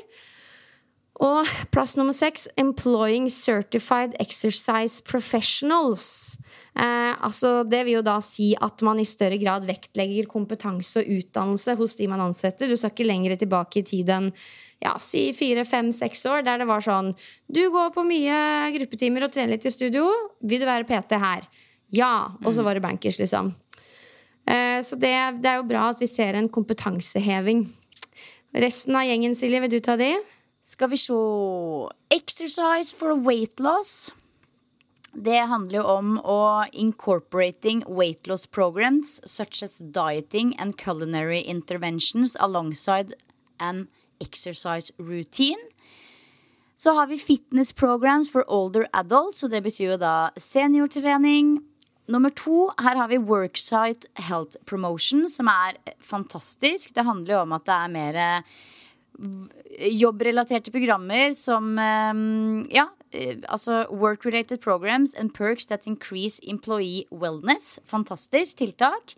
[1.23, 6.39] Og plass nummer seks Employing Certified Exercise Professionals.
[6.75, 11.21] Eh, altså det vil jo da si at man i større grad vektlegger kompetanse og
[11.21, 12.67] utdannelse hos de man ansetter.
[12.67, 14.33] Du skal ikke lenger tilbake i tid enn
[14.83, 17.13] ja, si fire, fem, seks år, der det var sånn
[17.47, 18.37] Du går på mye
[18.75, 20.09] gruppetimer og trener litt i studio.
[20.43, 21.47] Vil du være PT her?
[21.95, 22.33] Ja.
[22.43, 22.67] Og så mm.
[22.67, 23.53] var det bankers, liksom.
[24.49, 27.69] Eh, så det, det, er jo bra at vi ser en kompetanseheving.
[28.59, 30.17] Resten av gjengen, Silje, vil du ta de?
[30.67, 31.15] Skal vi se
[32.13, 34.15] Exercise for weight loss.
[35.13, 42.37] Det handler jo om å incorporating weight loss programs such as dieting and culinary interventions
[42.41, 43.15] alongside
[43.61, 43.89] an
[44.23, 45.61] exercise routine.
[46.83, 51.61] Så har vi fitness programs for older adults, og det betyr jo da seniortrening.
[52.11, 56.91] Nummer to, her har vi Worksite Health Promotion, som er fantastisk.
[56.95, 58.57] Det handler jo om at det er mer eh,
[59.95, 62.25] jobbrelaterte programmer som eh,
[62.75, 67.79] Ja, eh, altså work-related programs and perks that increase employee wellness.
[67.87, 69.15] Fantastisk tiltak.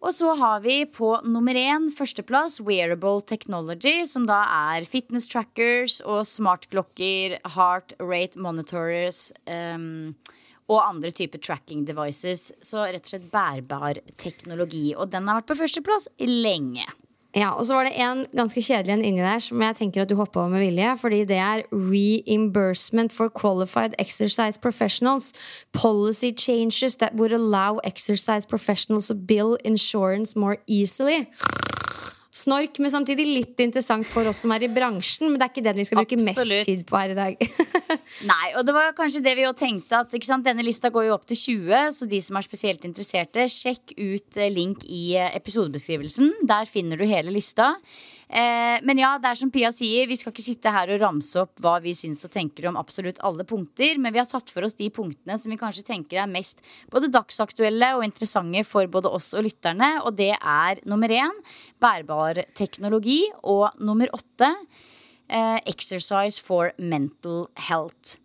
[0.00, 4.38] Og så har vi på nummer én, førsteplass, Wearable Technology, som da
[4.72, 10.14] er fitness trackers og smartklokker, heart rate monitors um,
[10.72, 12.48] og andre typer tracking devices.
[12.64, 14.94] Så rett og slett bærbar teknologi.
[14.96, 16.88] Og den har vært på førsteplass lenge.
[17.36, 20.10] Ja, Og så var det en ganske kjedelig en inni der som jeg tenker at
[20.10, 20.96] du hoppa over med vilje.
[20.98, 25.32] Fordi det er reimbursement for qualified exercise professionals.
[25.72, 31.26] Policy changes that would allow exercise professionals to bill insurance more easily
[32.30, 35.28] snork, men samtidig litt interessant for oss som er i bransjen.
[35.28, 36.52] Men det er ikke den vi skal bruke Absolutt.
[36.54, 37.42] mest tid på her i dag.
[38.30, 40.14] Nei, og det var kanskje det vi jo tenkte at
[40.44, 44.38] Denne lista går jo opp til 20, så de som er spesielt interesserte, sjekk ut
[44.38, 46.32] eh, link i eh, episodebeskrivelsen.
[46.48, 47.74] Der finner du hele lista.
[48.30, 51.40] Eh, men ja, det er som Pia sier, vi skal ikke sitte her og ramse
[51.42, 54.62] opp hva vi syns og tenker om absolutt alle punkter, men vi har tatt for
[54.62, 56.62] oss de punktene som vi kanskje tenker er mest
[56.94, 61.42] både dagsaktuelle og interessante for både oss og lytterne, og det er nummer én
[61.82, 64.52] bærbar teknologi, og nummer åtte
[65.26, 68.20] eh, exercise for mental health.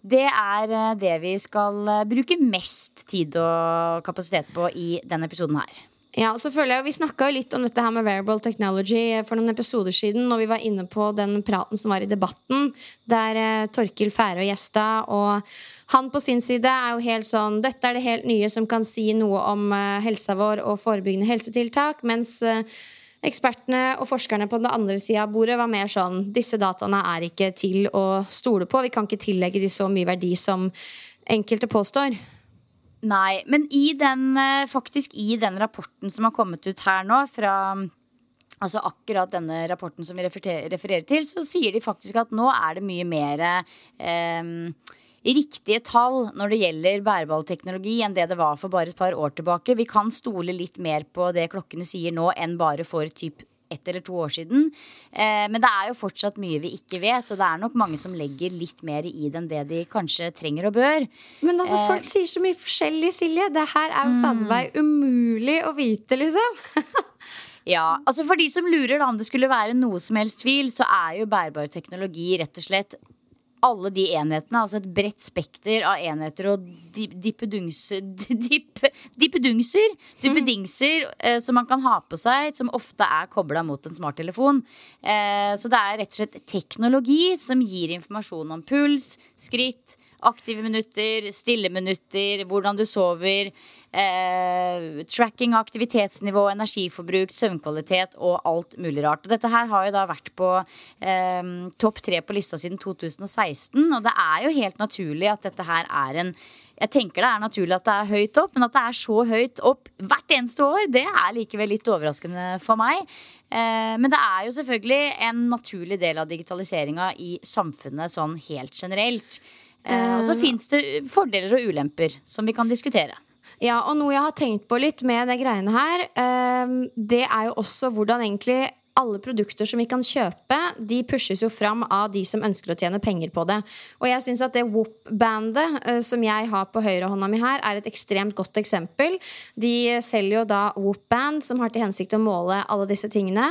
[0.00, 5.28] Det er eh, det vi skal eh, bruke mest tid og kapasitet på i denne
[5.28, 5.84] episoden her.
[6.12, 9.40] Ja, og så føler jeg Vi snakka litt om dette her med wearable technology for
[9.40, 10.26] noen episoder siden.
[10.28, 12.68] Når vi var inne på den praten som var i debatten,
[13.08, 15.06] der eh, Torkil Færøy gjesta.
[15.08, 15.40] Og
[15.94, 18.84] han på sin side er jo helt sånn Dette er det helt nye som kan
[18.84, 22.04] si noe om eh, helsa vår og forebyggende helsetiltak.
[22.04, 22.60] Mens eh,
[23.22, 27.28] Ekspertene og forskerne på den andre sida av bordet var mer sånn disse dataene er
[27.28, 28.82] ikke til å stole på.
[28.82, 30.66] Vi kan ikke tillegge de så mye verdi som
[31.30, 32.18] enkelte påstår.
[33.02, 37.26] Nei, men i den, eh, faktisk i den rapporten som har kommet ut her nå,
[37.30, 37.56] fra
[38.62, 42.76] Altså akkurat denne rapporten som vi refererer til, så sier de faktisk at nå er
[42.78, 44.42] det mye mer eh,
[45.26, 49.34] riktige tall når det gjelder bæreballteknologi enn det det var for bare et par år
[49.34, 49.74] tilbake.
[49.74, 53.88] Vi kan stole litt mer på det klokkene sier nå enn bare for typ ett
[53.88, 54.68] eller to år siden.
[55.10, 58.00] Eh, men det er jo fortsatt mye vi ikke vet, og det er nok mange
[58.00, 61.08] som legger litt mer i det enn det de kanskje trenger og bør.
[61.42, 63.48] Men altså, eh, folk sier så mye forskjellig, Silje.
[63.52, 66.62] Det her er jo fader meg umulig å vite, liksom.
[67.68, 70.72] Ja, altså For de som lurer da om det skulle være noe som helst tvil,
[70.74, 72.96] så er jo bærbar teknologi rett og slett
[73.62, 76.64] alle de enhetene, altså et bredt spekter av enheter og
[77.26, 78.02] dippedungser
[79.22, 83.96] Dippedungser, dippedingser eh, som man kan ha på seg, som ofte er kobla mot en
[83.96, 84.62] smarttelefon.
[85.00, 89.96] Eh, så det er rett og slett teknologi som gir informasjon om puls, skritt,
[90.28, 93.50] aktive minutter, stille minutter, hvordan du sover,
[93.92, 99.26] eh, tracking av aktivitetsnivå, energiforbruk, søvnkvalitet og alt mulig rart.
[99.26, 103.88] Og dette her har jo da vært på eh, topp tre på lista siden 2016,
[103.92, 106.36] og det er jo helt naturlig at dette her er en
[106.82, 109.16] jeg tenker det er naturlig at det er høyt opp, men at det er så
[109.28, 113.04] høyt opp hvert eneste år, det er likevel litt overraskende for meg.
[113.52, 118.74] Eh, men det er jo selvfølgelig en naturlig del av digitaliseringa i samfunnet sånn helt
[118.74, 119.38] generelt.
[119.84, 123.16] Eh, og så fins det fordeler og ulemper som vi kan diskutere.
[123.62, 127.50] Ja, og noe jeg har tenkt på litt med de greiene her, eh, det er
[127.50, 128.60] jo også hvordan egentlig
[128.98, 132.76] alle produkter som vi kan kjøpe, de pushes jo fram av de som ønsker å
[132.78, 133.58] tjene penger på det.
[134.02, 137.80] Og jeg syns at det Whoop-bandet uh, som jeg har på høyrehånda mi her, er
[137.80, 139.16] et ekstremt godt eksempel.
[139.56, 143.48] De selger jo da Whoop-band, som har til hensikt å måle alle disse tingene.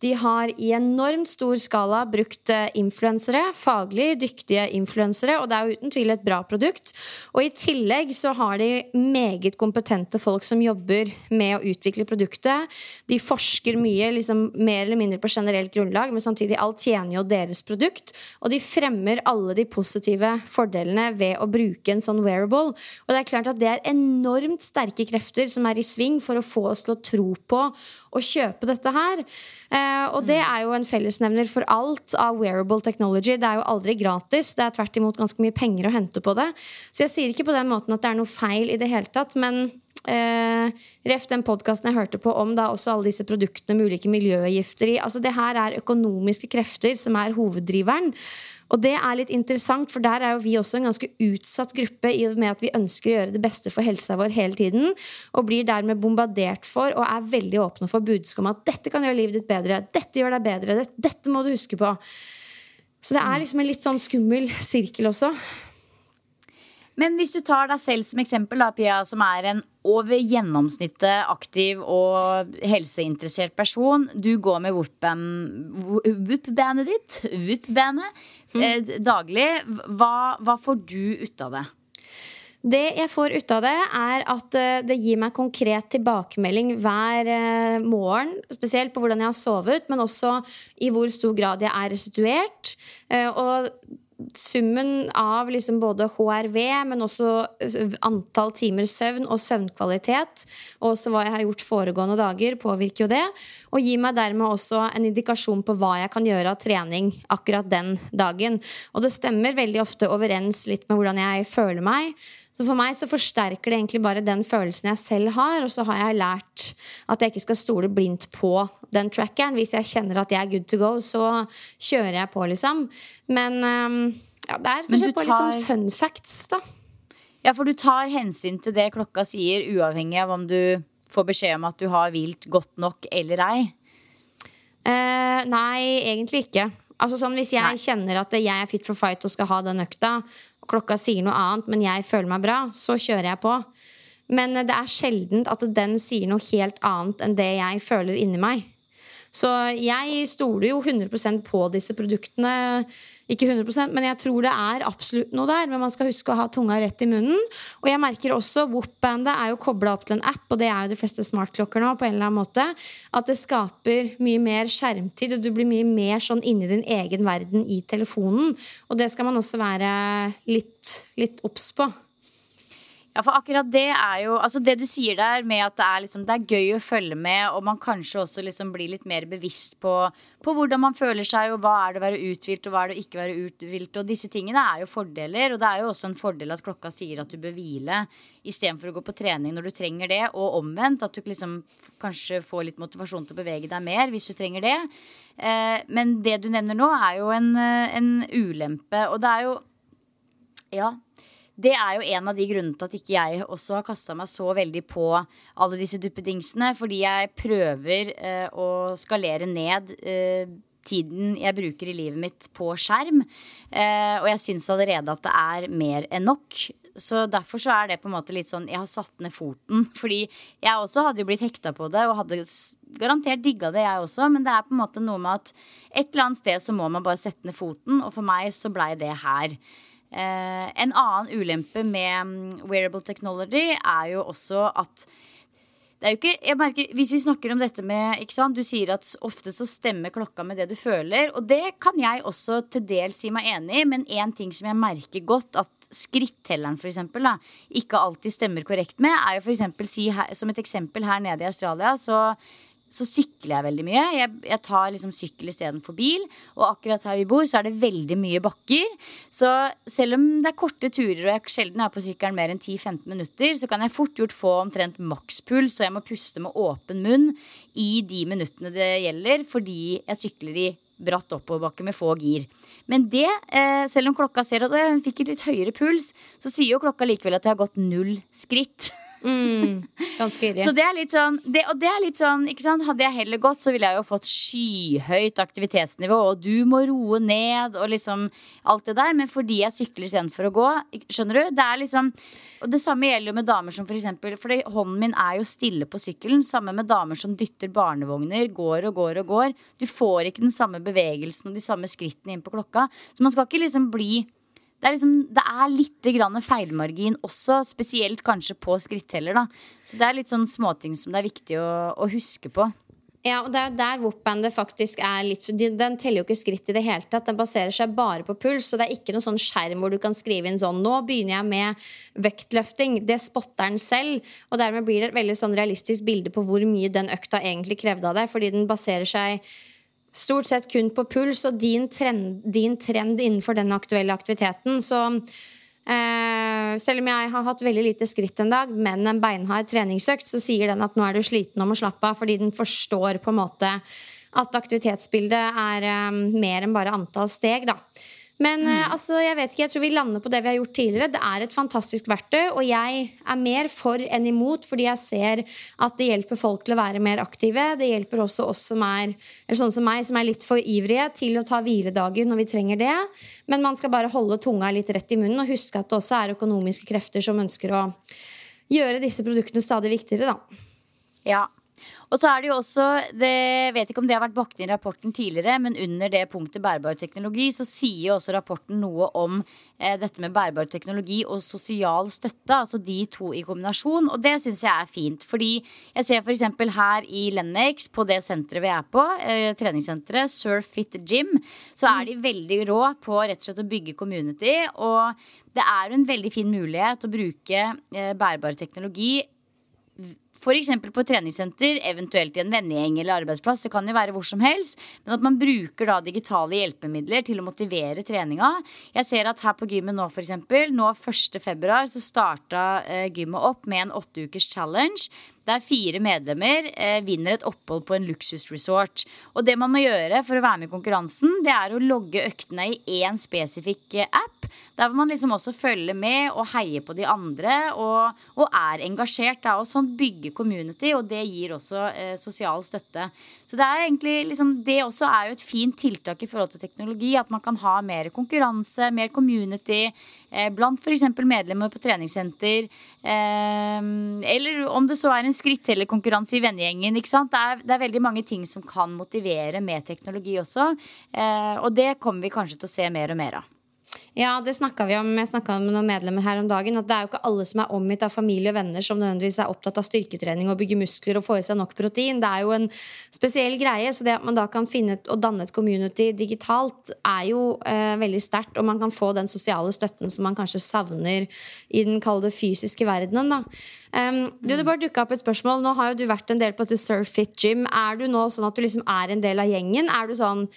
[0.00, 5.68] De har i enormt stor skala brukt uh, influensere, faglig dyktige influensere, og det er
[5.68, 6.94] jo uten tvil et bra produkt.
[7.36, 12.80] Og i tillegg så har de meget kompetente folk som jobber med å utvikle produktet.
[13.10, 17.18] De forsker mye liksom med mer eller mindre på generelt grunnlag, men samtidig alt tjener
[17.18, 18.14] jo deres produkt.
[18.42, 22.74] Og de fremmer alle de positive fordelene ved å bruke en sånn wearable.
[22.74, 26.38] Og det er klart at det er enormt sterke krefter som er i sving for
[26.38, 27.64] å få oss til å tro på
[28.08, 29.24] å kjøpe dette her.
[29.68, 33.36] Eh, og det er jo en fellesnevner for alt av wearable technology.
[33.36, 34.54] Det er jo aldri gratis.
[34.56, 36.48] Det er tvert imot ganske mye penger å hente på det.
[36.92, 39.12] Så jeg sier ikke på den måten at det er noe feil i det hele
[39.12, 39.36] tatt.
[39.36, 39.68] men
[40.06, 40.70] Uh,
[41.08, 44.94] ref den podkasten jeg hørte på om da også alle disse produktene med ulike miljøgifter
[44.94, 45.00] i.
[45.02, 48.12] Altså Det her er økonomiske krefter som er hoveddriveren.
[48.68, 52.10] Og det er litt interessant, for der er jo vi også en ganske utsatt gruppe
[52.12, 54.90] i og med at vi ønsker å gjøre det beste for helsa vår hele tiden,
[55.32, 59.06] og blir dermed bombardert for og er veldig åpne for budskap om at dette kan
[59.06, 61.94] gjøre livet ditt bedre, dette gjør deg bedre, dette, dette må du huske på.
[63.00, 65.32] Så det er liksom en litt sånn skummel sirkel også.
[66.98, 71.30] Men hvis du tar deg selv som eksempel, da, Pia, som er en over gjennomsnittet
[71.30, 74.08] aktiv og helseinteressert person.
[74.14, 78.10] Du går med whoop-bandet ditt, whoop-bandet,
[78.52, 78.60] mm.
[78.60, 79.48] eh, daglig.
[79.86, 81.66] Hva, hva får du ut av det?
[82.68, 87.22] Det jeg får ut av det, er at eh, det gir meg konkret tilbakemelding hver
[87.30, 88.34] eh, morgen.
[88.50, 90.40] Spesielt på hvordan jeg har sovet, men også
[90.82, 92.64] i hvor stor grad jeg er restituert.
[93.14, 93.70] Eh, og
[94.34, 96.56] summen av liksom både HRV,
[96.90, 97.28] men også
[98.06, 100.44] antall timer søvn og søvnkvalitet,
[100.80, 103.22] og også hva jeg har gjort foregående dager, påvirker jo det.
[103.70, 107.70] Og gir meg dermed også en indikasjon på hva jeg kan gjøre av trening akkurat
[107.70, 108.58] den dagen.
[108.94, 112.14] Og det stemmer veldig ofte overens litt med hvordan jeg føler meg.
[112.58, 115.62] Så for meg så forsterker det egentlig bare den følelsen jeg selv har.
[115.62, 116.64] Og så har jeg lært
[117.06, 118.50] at jeg ikke skal stole blindt på
[118.94, 119.54] den trackeren.
[119.54, 121.44] Hvis jeg kjenner at jeg er good to go, så
[121.78, 122.88] kjører jeg på, liksom.
[123.30, 124.00] Men um,
[124.48, 124.90] ja, det er tar...
[124.90, 126.58] på litt sånn fun facts, da.
[127.46, 131.54] Ja, for du tar hensyn til det klokka sier, uavhengig av om du får beskjed
[131.60, 133.62] om at du har hvilt godt nok eller ei?
[134.82, 136.66] Uh, nei, egentlig ikke.
[136.98, 137.78] Altså sånn, Hvis jeg nei.
[137.78, 140.16] kjenner at jeg er fit for fight og skal ha den økta,
[140.68, 143.54] klokka sier noe annet, men jeg føler meg bra, så kjører jeg på.
[144.28, 148.40] Men det er sjelden at den sier noe helt annet enn det jeg føler inni
[148.40, 148.66] meg.
[149.38, 152.82] Så jeg stoler jo 100% på disse produktene.
[153.28, 155.68] Ikke 100% men jeg tror det er absolutt noe der.
[155.70, 157.38] Men man skal huske å ha tunga rett i munnen.
[157.82, 160.86] Og jeg merker også Whoop-bandet er jo kobla opp til en app, og det er
[160.86, 162.64] jo de fleste smartklokker nå, på en eller annen måte,
[163.14, 167.26] at det skaper mye mer skjermtid, og du blir mye mer sånn inni din egen
[167.28, 168.56] verden i telefonen.
[168.88, 169.92] Og det skal man også være
[170.50, 171.88] litt, litt obs på.
[173.18, 176.02] Ja, for akkurat det er jo Altså det du sier der med at det er,
[176.04, 179.24] liksom, det er gøy å følge med, og man kanskje også liksom blir litt mer
[179.26, 179.94] bevisst på,
[180.44, 182.92] på hvordan man føler seg, og hva er det å være uthvilt, og hva er
[182.92, 183.98] det å ikke være uthvilt.
[183.98, 186.92] Og disse tingene er jo fordeler, og det er jo også en fordel at klokka
[186.94, 188.04] sier at du bør hvile
[188.46, 191.02] istedenfor å gå på trening når du trenger det, og omvendt.
[191.02, 191.58] At du liksom
[191.98, 194.76] kanskje får litt motivasjon til å bevege deg mer hvis du trenger det.
[195.42, 199.48] Eh, men det du nevner nå, er jo en, eh, en ulempe, og det er
[199.48, 199.58] jo
[200.68, 200.90] Ja,
[201.58, 204.30] det er jo en av de grunnene til at ikke jeg også har kasta meg
[204.30, 206.70] så veldig på alle disse duppedingsene.
[206.78, 210.46] Fordi jeg prøver eh, å skalere ned eh,
[210.88, 213.24] tiden jeg bruker i livet mitt på skjerm.
[213.70, 216.60] Eh, og jeg syns allerede at det er mer enn nok.
[216.98, 219.84] Så derfor så er det på en måte litt sånn Jeg har satt ned foten.
[219.98, 222.40] Fordi jeg også hadde jo blitt hekta på det og hadde
[222.98, 224.30] garantert digga det, jeg også.
[224.30, 225.52] Men det er på en måte noe med at
[225.90, 228.02] et eller annet sted så må man bare sette ned foten.
[228.02, 229.58] Og for meg så blei det her.
[230.08, 235.08] Eh, en annen ulempe med mm, wearable technology er jo også at
[235.98, 238.62] det er jo ikke, jeg merker, Hvis vi snakker om dette med ikke sant, Du
[238.62, 241.32] sier at ofte så stemmer klokka med det du føler.
[241.34, 244.70] Og det kan jeg også til dels si meg enig i, men én ting som
[244.70, 247.34] jeg merker godt at skrittelleren for eksempel, da,
[247.80, 251.42] ikke alltid stemmer korrekt med, er jo for eksempel, si Som et eksempel her nede
[251.42, 252.36] i Australia så
[252.88, 254.04] så sykler jeg veldig mye.
[254.16, 256.24] Jeg, jeg tar liksom sykkel istedenfor bil.
[256.56, 258.96] Og akkurat her vi bor, så er det veldig mye bakker.
[259.30, 259.50] Så
[259.88, 263.04] selv om det er korte turer og jeg sjelden er på sykkelen mer enn 10-15
[263.10, 267.02] minutter, så kan jeg fort gjort få omtrent makspuls, og jeg må puste med åpen
[267.04, 267.30] munn
[267.78, 270.68] i de minuttene det gjelder, fordi jeg sykler i
[270.98, 272.46] bratt oppoverbakke med få gir.
[272.90, 276.74] Men det, eh, selv om klokka ser at hun fikk litt høyere puls, så sier
[276.74, 278.90] jo klokka likevel at jeg har gått null skritt.
[279.22, 279.82] Mm,
[280.18, 280.62] ganske ille.
[280.62, 282.84] så det er litt sånn, det, og det er litt sånn ikke sant?
[282.86, 287.18] Hadde jeg heller gått, så ville jeg jo fått skyhøyt aktivitetsnivå, og du må roe
[287.22, 288.28] ned, og liksom
[288.68, 289.16] alt det der.
[289.18, 290.68] Men fordi jeg sykler istedenfor å gå,
[291.10, 291.56] skjønner du?
[291.58, 292.12] Det er liksom
[292.62, 295.44] Og det samme gjelder jo med damer som for eksempel Fordi hånden min er jo
[295.46, 296.42] stille på sykkelen.
[296.46, 299.54] Samme med damer som dytter barnevogner, går og går og går.
[299.78, 302.88] Du får ikke den samme bevegelsen og de samme skrittene inn på klokka.
[303.14, 304.24] Så man skal ikke liksom bli
[304.78, 309.34] det er, liksom, det er litt grann feilmargin også, spesielt kanskje på skritteller.
[309.34, 309.46] Da.
[309.82, 312.68] Så det er litt sånn småting som det er viktig å, å huske på.
[313.26, 316.74] Ja, og det er der Whoop-bandet faktisk er litt Den teller jo ikke skritt i
[316.76, 317.26] det hele tatt.
[317.26, 319.98] Den baserer seg bare på puls, så det er ikke noen sånn skjerm hvor du
[320.02, 321.88] kan skrive inn sånn Nå begynner jeg med
[322.28, 323.00] vektløfting.
[323.08, 324.36] Det spotter den selv.
[324.52, 327.80] Og dermed blir det et veldig sånn realistisk bilde på hvor mye den økta egentlig
[327.82, 329.42] krevde av deg, fordi den baserer seg
[330.18, 334.82] stort sett kun på puls og din trend, din trend innenfor den aktuelle aktiviteten.
[334.84, 339.70] Så eh, selv om jeg har hatt veldig lite skritt en dag, men en beinhard
[339.70, 342.54] treningsøkt, så sier den at nå er du sliten og må slappe av, fordi den
[342.54, 343.74] forstår på en måte
[344.38, 347.68] at aktivitetsbildet er eh, mer enn bare antall steg.
[347.70, 347.78] da.
[348.38, 348.92] Men mm.
[348.94, 351.10] altså, jeg vet ikke, jeg tror vi lander på det vi har gjort tidligere.
[351.14, 355.42] Det er et fantastisk verktøy, og jeg er mer for enn imot, fordi jeg ser
[355.42, 357.72] at det hjelper folk til å være mer aktive.
[357.80, 361.08] Det hjelper også oss som er eller sånn som meg, som er litt for ivrige
[361.18, 362.96] til å ta hviledager når vi trenger det.
[363.50, 366.22] Men man skal bare holde tunga litt rett i munnen og huske at det også
[366.22, 367.84] er økonomiske krefter som ønsker å
[368.70, 370.64] gjøre disse produktene stadig viktigere, da.
[371.26, 371.46] Ja,
[372.08, 372.86] og så er det jo også
[373.20, 373.34] det,
[373.76, 376.64] vet ikke om det har vært bakt inn i rapporten tidligere, men under det punktet
[376.64, 381.42] bærbar teknologi så sier jo også rapporten noe om eh, dette med bærbar teknologi og
[381.44, 382.54] sosial støtte.
[382.54, 384.10] Altså de to i kombinasjon.
[384.12, 385.26] Og det syns jeg er fint.
[385.28, 386.44] Fordi jeg ser f.eks.
[386.78, 391.34] her i Lennox, på det senteret vi er på, eh, treningssenteret, Surfit Gym,
[391.76, 394.56] så er de veldig rå på rett og slett å bygge community.
[394.80, 395.18] Og
[395.56, 399.18] det er jo en veldig fin mulighet å bruke eh, bærbar teknologi
[399.98, 400.68] F.eks.
[400.94, 403.64] på treningssenter, eventuelt i en vennegjeng eller arbeidsplass.
[403.64, 404.78] Det kan jo være hvor som helst.
[405.04, 408.52] Men at man bruker da digitale hjelpemidler til å motivere treninga.
[408.94, 410.30] Jeg ser at her på gymmet nå, f.eks.
[410.70, 411.80] Nå 1.2.
[411.90, 415.10] så starta eh, gymmet opp med en åtte ukers challenge
[415.48, 419.06] der fire medlemmer eh, vinner et opphold på en luksusresort.
[419.34, 422.26] Og det man må gjøre for å være med i konkurransen, det er å logge
[422.28, 424.37] øktene i én spesifikk eh, app.
[424.78, 428.84] Der hvor man liksom også følger med og heier på de andre og, og er
[428.86, 429.42] engasjert.
[429.44, 433.08] Da, og sånn bygger community, og det gir også eh, sosial støtte.
[433.48, 436.62] Så det er egentlig liksom, det også er jo et fint tiltak i forhold til
[436.62, 437.14] teknologi.
[437.16, 441.06] At man kan ha mer konkurranse, mer community eh, blant f.eks.
[441.18, 442.68] medlemmer på treningssenter.
[443.02, 443.78] Eh,
[444.34, 446.98] eller om det så er en skrittellerkonkurranse i vennegjengen.
[446.98, 447.32] ikke sant?
[447.32, 450.72] Det er, det er, veldig mange ting som kan motivere med teknologi også.
[451.12, 453.54] Eh, og det kommer vi kanskje til å se mer og mer av.
[454.18, 455.12] Ja, det snakka vi om.
[455.14, 456.76] Jeg snakka med noen medlemmer her om dagen.
[456.80, 459.38] At det er jo ikke alle som er omgitt av familie og venner som nødvendigvis
[459.44, 462.18] er opptatt av styrketrening og bygge muskler og få i seg nok protein.
[462.22, 462.66] Det er jo en
[463.14, 463.92] spesiell greie.
[463.94, 467.94] Så det at man da kan finne og danne et community digitalt, er jo eh,
[468.00, 468.58] veldig sterkt.
[468.58, 471.28] Og man kan få den sosiale støtten som man kanskje savner
[471.68, 473.30] i den kalde fysiske verdenen.
[473.30, 473.44] da.
[473.94, 475.62] Um, du, det bare dukka opp et spørsmål.
[475.62, 477.64] Nå har jo du vært en del på et Surf Fit Gym.
[477.70, 479.88] Er du nå sånn at du liksom er en del av gjengen?
[479.94, 480.48] Er du sånn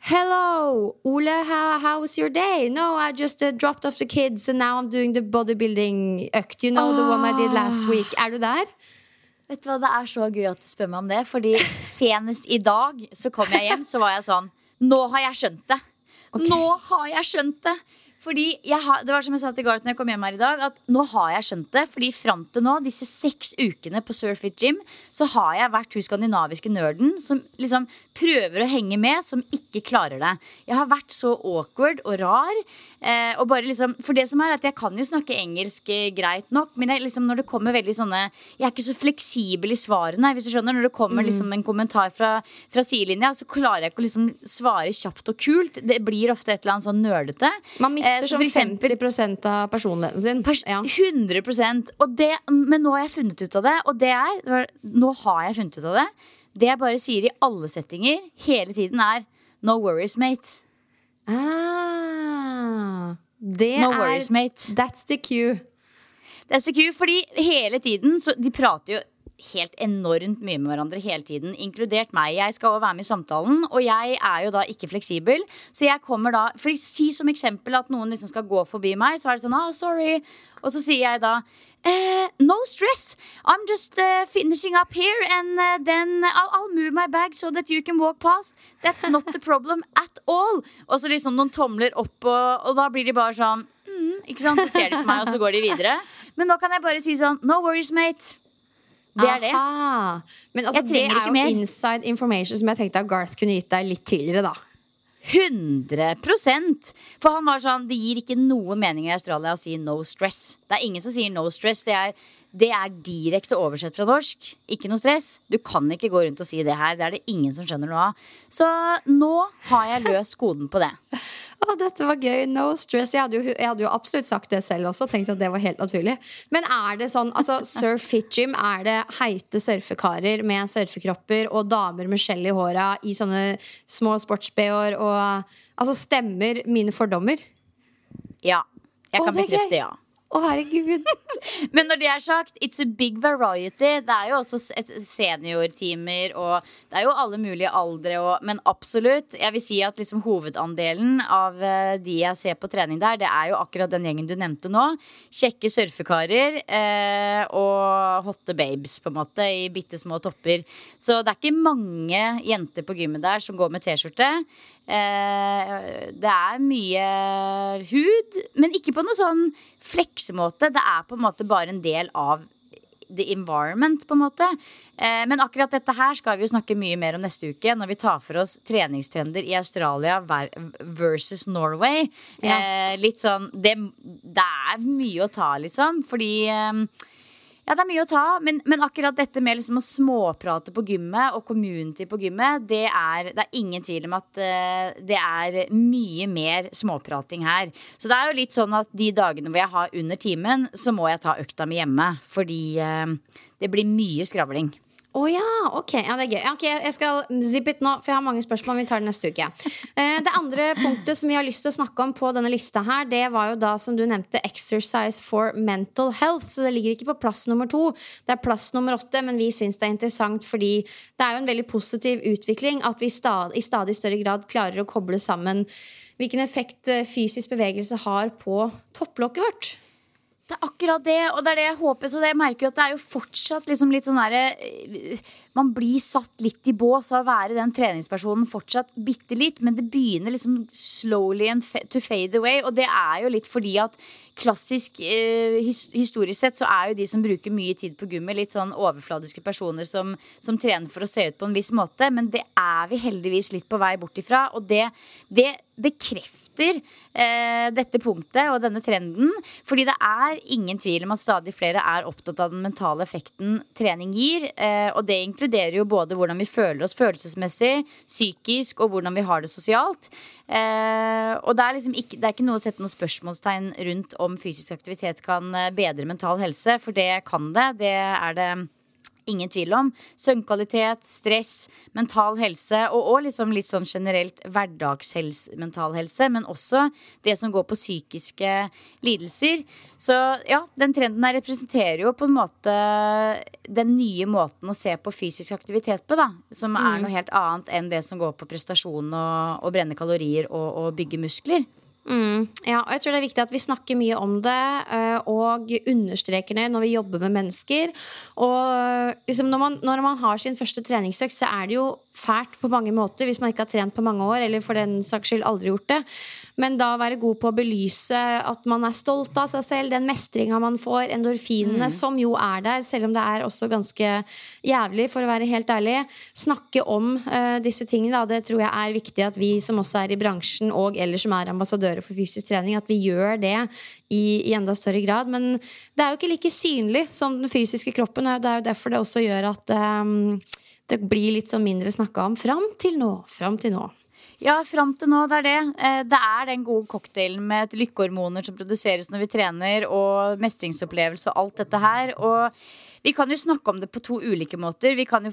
[0.00, 2.68] Hello, Ole, how, how was your day?
[2.70, 6.62] No, I just uh, dropped off the kids and now I'm doing the bodybuilding økt.
[6.62, 8.06] You know, the one I did last week.
[8.16, 8.64] Er du der?
[9.48, 11.22] Vet du hva, Det er så gøy at du spør meg om det.
[11.26, 14.50] Fordi senest i dag så kom jeg hjem, så var jeg sånn
[14.86, 15.80] Nå har jeg skjønt det!
[16.46, 17.76] Nå har jeg skjønt det!
[18.24, 20.36] Fordi jeg har, det var som jeg sa til Garth når jeg kom hjem her
[20.36, 21.84] i dag, at nå har jeg skjønt det.
[21.92, 24.80] Fordi fram til nå, disse seks ukene på Surfit Gym,
[25.14, 27.86] så har jeg vært hun skandinaviske nerden som liksom
[28.18, 30.34] prøver å henge med, som ikke klarer det.
[30.66, 32.62] Jeg har vært så awkward og rar.
[32.98, 36.08] Eh, og bare liksom, for det som er at Jeg kan jo snakke engelsk eh,
[36.10, 39.70] greit nok, men jeg, liksom, når det kommer veldig sånne Jeg er ikke så fleksibel
[39.70, 40.32] i svarene.
[40.34, 42.40] hvis du skjønner Når det kommer liksom en kommentar fra,
[42.74, 45.78] fra sidelinja, så klarer jeg ikke å liksom svare kjapt og kult.
[45.78, 47.52] Det blir ofte et eller annet sånn nerdete.
[47.78, 50.42] Man mister Eh, eksempel- 50 av personligheten sin.
[50.42, 50.82] Pers Ja.
[50.82, 55.12] 100% og det, Men nå har jeg funnet ut av det, og det er Nå
[55.24, 56.08] har jeg funnet ut av det.
[56.58, 59.24] Det jeg bare sier i alle settinger hele tiden, er
[59.62, 60.56] No worries, mate.
[61.28, 64.74] Ah, det No er worries, mate.
[64.74, 65.60] That's the cue.
[66.50, 69.00] That's the cue, fordi hele tiden så De prater jo
[69.38, 72.34] helt enormt mye med hverandre hele tiden, inkludert meg.
[72.36, 75.44] Jeg skal også være med i samtalen, og jeg er jo da ikke fleksibel.
[75.72, 78.96] Så jeg kommer da For å si som eksempel at noen liksom skal gå forbi
[78.98, 80.18] meg, så er det sånn ah, sorry.
[80.62, 81.38] Og så sier jeg da
[81.86, 83.16] Uh, no stress.
[83.44, 87.52] I'm just uh, finishing up here, and uh, then I'll, I'll move my bag so
[87.52, 88.56] that you can walk past.
[88.82, 90.62] That's not the problem at all.
[90.88, 94.42] Og så liksom noen tomler opp, og, og da blir de bare sånn mm, Ikke
[94.42, 94.60] sant?
[94.64, 95.94] Så ser de på meg, og så går de videre.
[96.34, 98.36] Men nå kan jeg bare si sånn No worries, mate.
[99.18, 99.52] Det er det.
[100.54, 101.50] Men altså, det er jo mer.
[101.50, 104.54] inside information som jeg tenkte at Garth kunne gitt deg litt tidligere, da.
[105.28, 109.98] 100% For han var sånn Det gir ikke noe mening i Australia å si no
[110.06, 110.56] stress.
[110.68, 111.82] Det er ingen som sier no stress.
[111.84, 112.14] Det er,
[112.56, 114.46] det er direkte oversett fra norsk.
[114.72, 115.36] Ikke noe stress.
[115.52, 116.96] Du kan ikke gå rundt og si det her.
[116.96, 118.22] Det er det ingen som skjønner noe av.
[118.48, 118.66] Så
[119.10, 119.32] nå
[119.68, 120.90] har jeg løst koden på det.
[121.58, 122.46] Å, dette var gøy.
[122.48, 123.12] No stress.
[123.12, 125.10] Jeg hadde, jo, jeg hadde jo absolutt sagt det selv også.
[125.10, 126.16] Tenkt at det var helt naturlig.
[126.54, 131.68] Men er det sånn, altså Surf Fit Gym, er det heite surfekarer med surfekropper og
[131.68, 133.44] damer med skjell i håra i sånne
[133.84, 137.38] små sports-BH-er og Altså, stemmer mine fordommer?
[138.42, 138.64] Ja.
[139.12, 139.92] Jeg kan er bekrefte ja.
[140.28, 141.06] Å, herregud.
[141.76, 143.94] Men når det er sagt, it's a big variety.
[144.04, 148.18] Det er jo også seniortimer, og det er jo alle mulige aldre.
[148.20, 152.68] Og, men absolutt, jeg vil si at liksom hovedandelen av eh, de jeg ser på
[152.68, 154.84] trening der, det er jo akkurat den gjengen du nevnte nå.
[155.32, 160.66] Kjekke surfekarer eh, og hotte babes, på en måte, i bitte små topper.
[161.00, 164.28] Så det er ikke mange jenter på gymmet der som går med T-skjorte.
[164.88, 165.72] Eh,
[166.16, 167.08] det er mye
[167.90, 169.42] hud, men ikke på noe sånn
[169.84, 170.72] fleksemåte.
[170.74, 172.46] Det er på en måte bare en del av
[173.08, 174.46] the environment, på en måte.
[174.96, 177.92] Eh, men akkurat dette her skal vi jo snakke mye mer om neste uke, når
[177.92, 182.08] vi tar for oss treningstrender i Australia versus Norway.
[182.44, 182.58] Ja.
[182.58, 186.02] Eh, litt sånn det, det er mye å ta, liksom.
[186.08, 186.84] Fordi eh,
[187.68, 190.84] ja, det er mye å ta, men, men akkurat dette med liksom å småprate på
[190.88, 195.18] gymmet og community på gymmet, det er, det er ingen tvil om at uh, det
[195.20, 197.68] er mye mer småprating her.
[198.00, 200.96] Så det er jo litt sånn at de dagene hvor jeg har under timen, så
[200.96, 202.08] må jeg ta økta mi hjemme.
[202.32, 204.72] Fordi uh, det blir mye skravling.
[205.16, 205.94] Å ja, ok.
[206.04, 206.42] Ja, det er gøy.
[206.52, 208.82] Okay, jeg skal zip it nå, for jeg har mange spørsmål.
[208.82, 209.46] Vi tar det neste uke.
[209.96, 212.82] Eh, det andre punktet som vi har lyst til å snakke om på denne lista
[212.84, 216.52] her, det var jo da, som du nevnte, exercise for mental health.
[216.52, 217.88] Så det ligger ikke på plass nummer to.
[218.28, 221.42] Det er plass nummer åtte, men vi syns det er interessant fordi det er jo
[221.42, 225.64] en veldig positiv utvikling at vi stad, i stadig større grad klarer å koble sammen
[226.20, 229.74] hvilken effekt eh, fysisk bevegelse har på topplokket vårt.
[230.48, 232.08] Det er akkurat det, og det er det jeg håper.
[232.08, 235.20] Så det, jeg merker jo at det er jo fortsatt liksom litt sånn derre eh,
[235.58, 239.76] Man blir satt litt i bås av å være den treningspersonen fortsatt bitte litt, men
[239.76, 241.50] det begynner liksom slowly
[241.92, 242.62] to fade away.
[242.64, 243.98] Og det er jo litt fordi at
[244.38, 248.36] klassisk eh, his, historisk sett så er jo de som bruker mye tid på gummi,
[248.38, 252.10] litt sånn overfladiske personer som, som trener for å se ut på en viss måte.
[252.14, 254.48] Men det er vi heldigvis litt på vei bort ifra.
[254.58, 254.86] Og det,
[255.28, 259.30] det bekrefter eh, dette punktet og denne trenden.
[259.68, 263.60] Fordi det er ingen tvil om at stadig flere er opptatt av den mentale effekten
[263.78, 264.48] trening gir.
[264.56, 269.26] Eh, og det inkluderer jo både hvordan vi føler oss følelsesmessig, psykisk og hvordan vi
[269.28, 270.10] har det sosialt.
[270.48, 274.18] Eh, og det er liksom ikke, det er ikke noe å sette noe spørsmålstegn rundt
[274.22, 277.78] om fysisk aktivitet kan eh, bedre mental helse, for det kan det.
[277.78, 278.50] Det er det
[279.28, 279.90] ingen tvil om.
[280.16, 286.28] Søvnkvalitet, stress, mental helse og, og liksom litt sånn generelt hverdagsmental helse.
[286.32, 286.86] Men også
[287.26, 288.52] det som går på psykiske
[289.04, 289.64] lidelser.
[290.00, 290.16] Så
[290.48, 292.74] ja, den trenden her representerer jo på en måte
[293.68, 296.30] den nye måten å se på fysisk aktivitet på, da.
[296.50, 297.02] Som er Mm.
[297.04, 300.96] noe helt annet enn det som går på prestasjon og, og brenne kalorier og, og
[300.96, 301.66] bygge muskler.
[302.08, 304.60] Mm, ja, og jeg tror det er viktig at vi snakker mye om det
[304.96, 307.92] eh, og understreker det når vi jobber med mennesker.
[308.40, 312.58] Og liksom når, man, når man har sin første treningsøkt, så er det jo fælt
[312.60, 315.30] på mange måter hvis man ikke har trent på mange år, eller for den saks
[315.30, 316.00] skyld aldri gjort det.
[316.58, 320.08] Men da være god på å belyse at man er stolt av seg selv, den
[320.08, 324.10] mestringa man får, endorfinene som jo er der, selv om det er også ganske
[324.66, 326.00] jævlig, for å være helt ærlig.
[326.36, 328.24] Snakke om uh, disse tingene, da.
[328.28, 331.34] Det tror jeg er viktig at vi som også er i bransjen, og eller som
[331.38, 333.56] er ambassadører for fysisk trening, at vi gjør det
[334.10, 335.30] i, i enda større grad.
[335.30, 338.70] Men det er jo ikke like synlig som den fysiske kroppen, og det er jo
[338.72, 340.56] derfor det også gjør at eh,
[340.88, 343.12] det blir litt sånn mindre snakka om fram til nå.
[343.28, 343.86] Fram til nå.
[344.38, 345.58] Ja, fram til nå, det er det.
[345.82, 351.32] Eh, Det er den gode cocktailen med lykkehormoner som produseres når vi trener, og mestringsopplevelse
[351.32, 352.12] og alt dette her.
[352.22, 352.54] Og
[353.02, 354.94] vi kan jo snakke om det på to ulike måter.
[354.94, 355.32] Vi kan jo